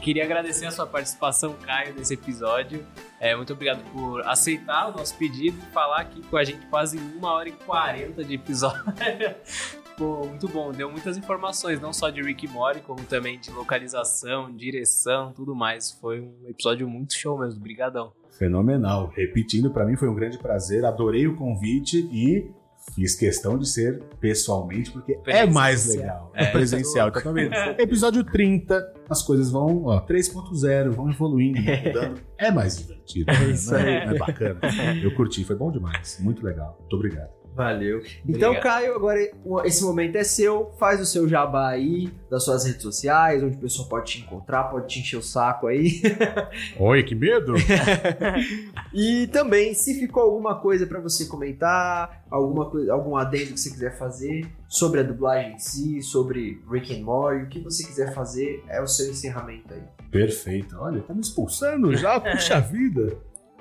[0.00, 2.86] Queria agradecer a sua participação, Caio, nesse episódio.
[3.18, 6.98] É, muito obrigado por aceitar o nosso pedido e falar aqui com a gente quase
[6.98, 8.84] uma hora e quarenta de episódio.
[9.96, 10.72] Pô, muito bom.
[10.72, 15.90] Deu muitas informações, não só de Rick Morty, como também de localização, direção, tudo mais.
[15.90, 17.60] Foi um episódio muito show mesmo.
[17.60, 18.12] Brigadão.
[18.38, 19.10] Fenomenal.
[19.16, 20.84] Repetindo, para mim foi um grande prazer.
[20.84, 22.50] Adorei o convite e
[22.94, 26.32] fiz questão de ser pessoalmente, porque é mais legal.
[26.34, 27.08] É, É, presencial.
[27.08, 27.54] Então, tá vendo?
[27.80, 32.20] Episódio 30, as coisas vão, ó, 3.0, vão evoluindo, vão mudando.
[32.38, 33.30] É mais divertido.
[33.30, 33.50] É né?
[33.50, 33.86] isso Não aí.
[33.86, 34.60] É, é bacana.
[35.02, 36.18] Eu curti, foi bom demais.
[36.20, 36.76] Muito legal.
[36.80, 37.30] Muito obrigado.
[37.56, 38.02] Valeu.
[38.28, 38.62] Então, Obrigado.
[38.62, 39.18] Caio, agora
[39.64, 40.74] esse momento é seu.
[40.78, 44.64] Faz o seu jabá aí, das suas redes sociais, onde o pessoal pode te encontrar,
[44.64, 46.02] pode te encher o saco aí.
[46.78, 47.54] Oi, que medo!
[48.92, 53.70] E também, se ficou alguma coisa pra você comentar, alguma coisa, algum adendo que você
[53.70, 58.14] quiser fazer sobre a dublagem em si, sobre Rick and Morty, o que você quiser
[58.14, 59.82] fazer, é o seu encerramento aí.
[60.10, 60.76] Perfeito.
[60.78, 63.18] Olha, tá me expulsando já, puxa vida.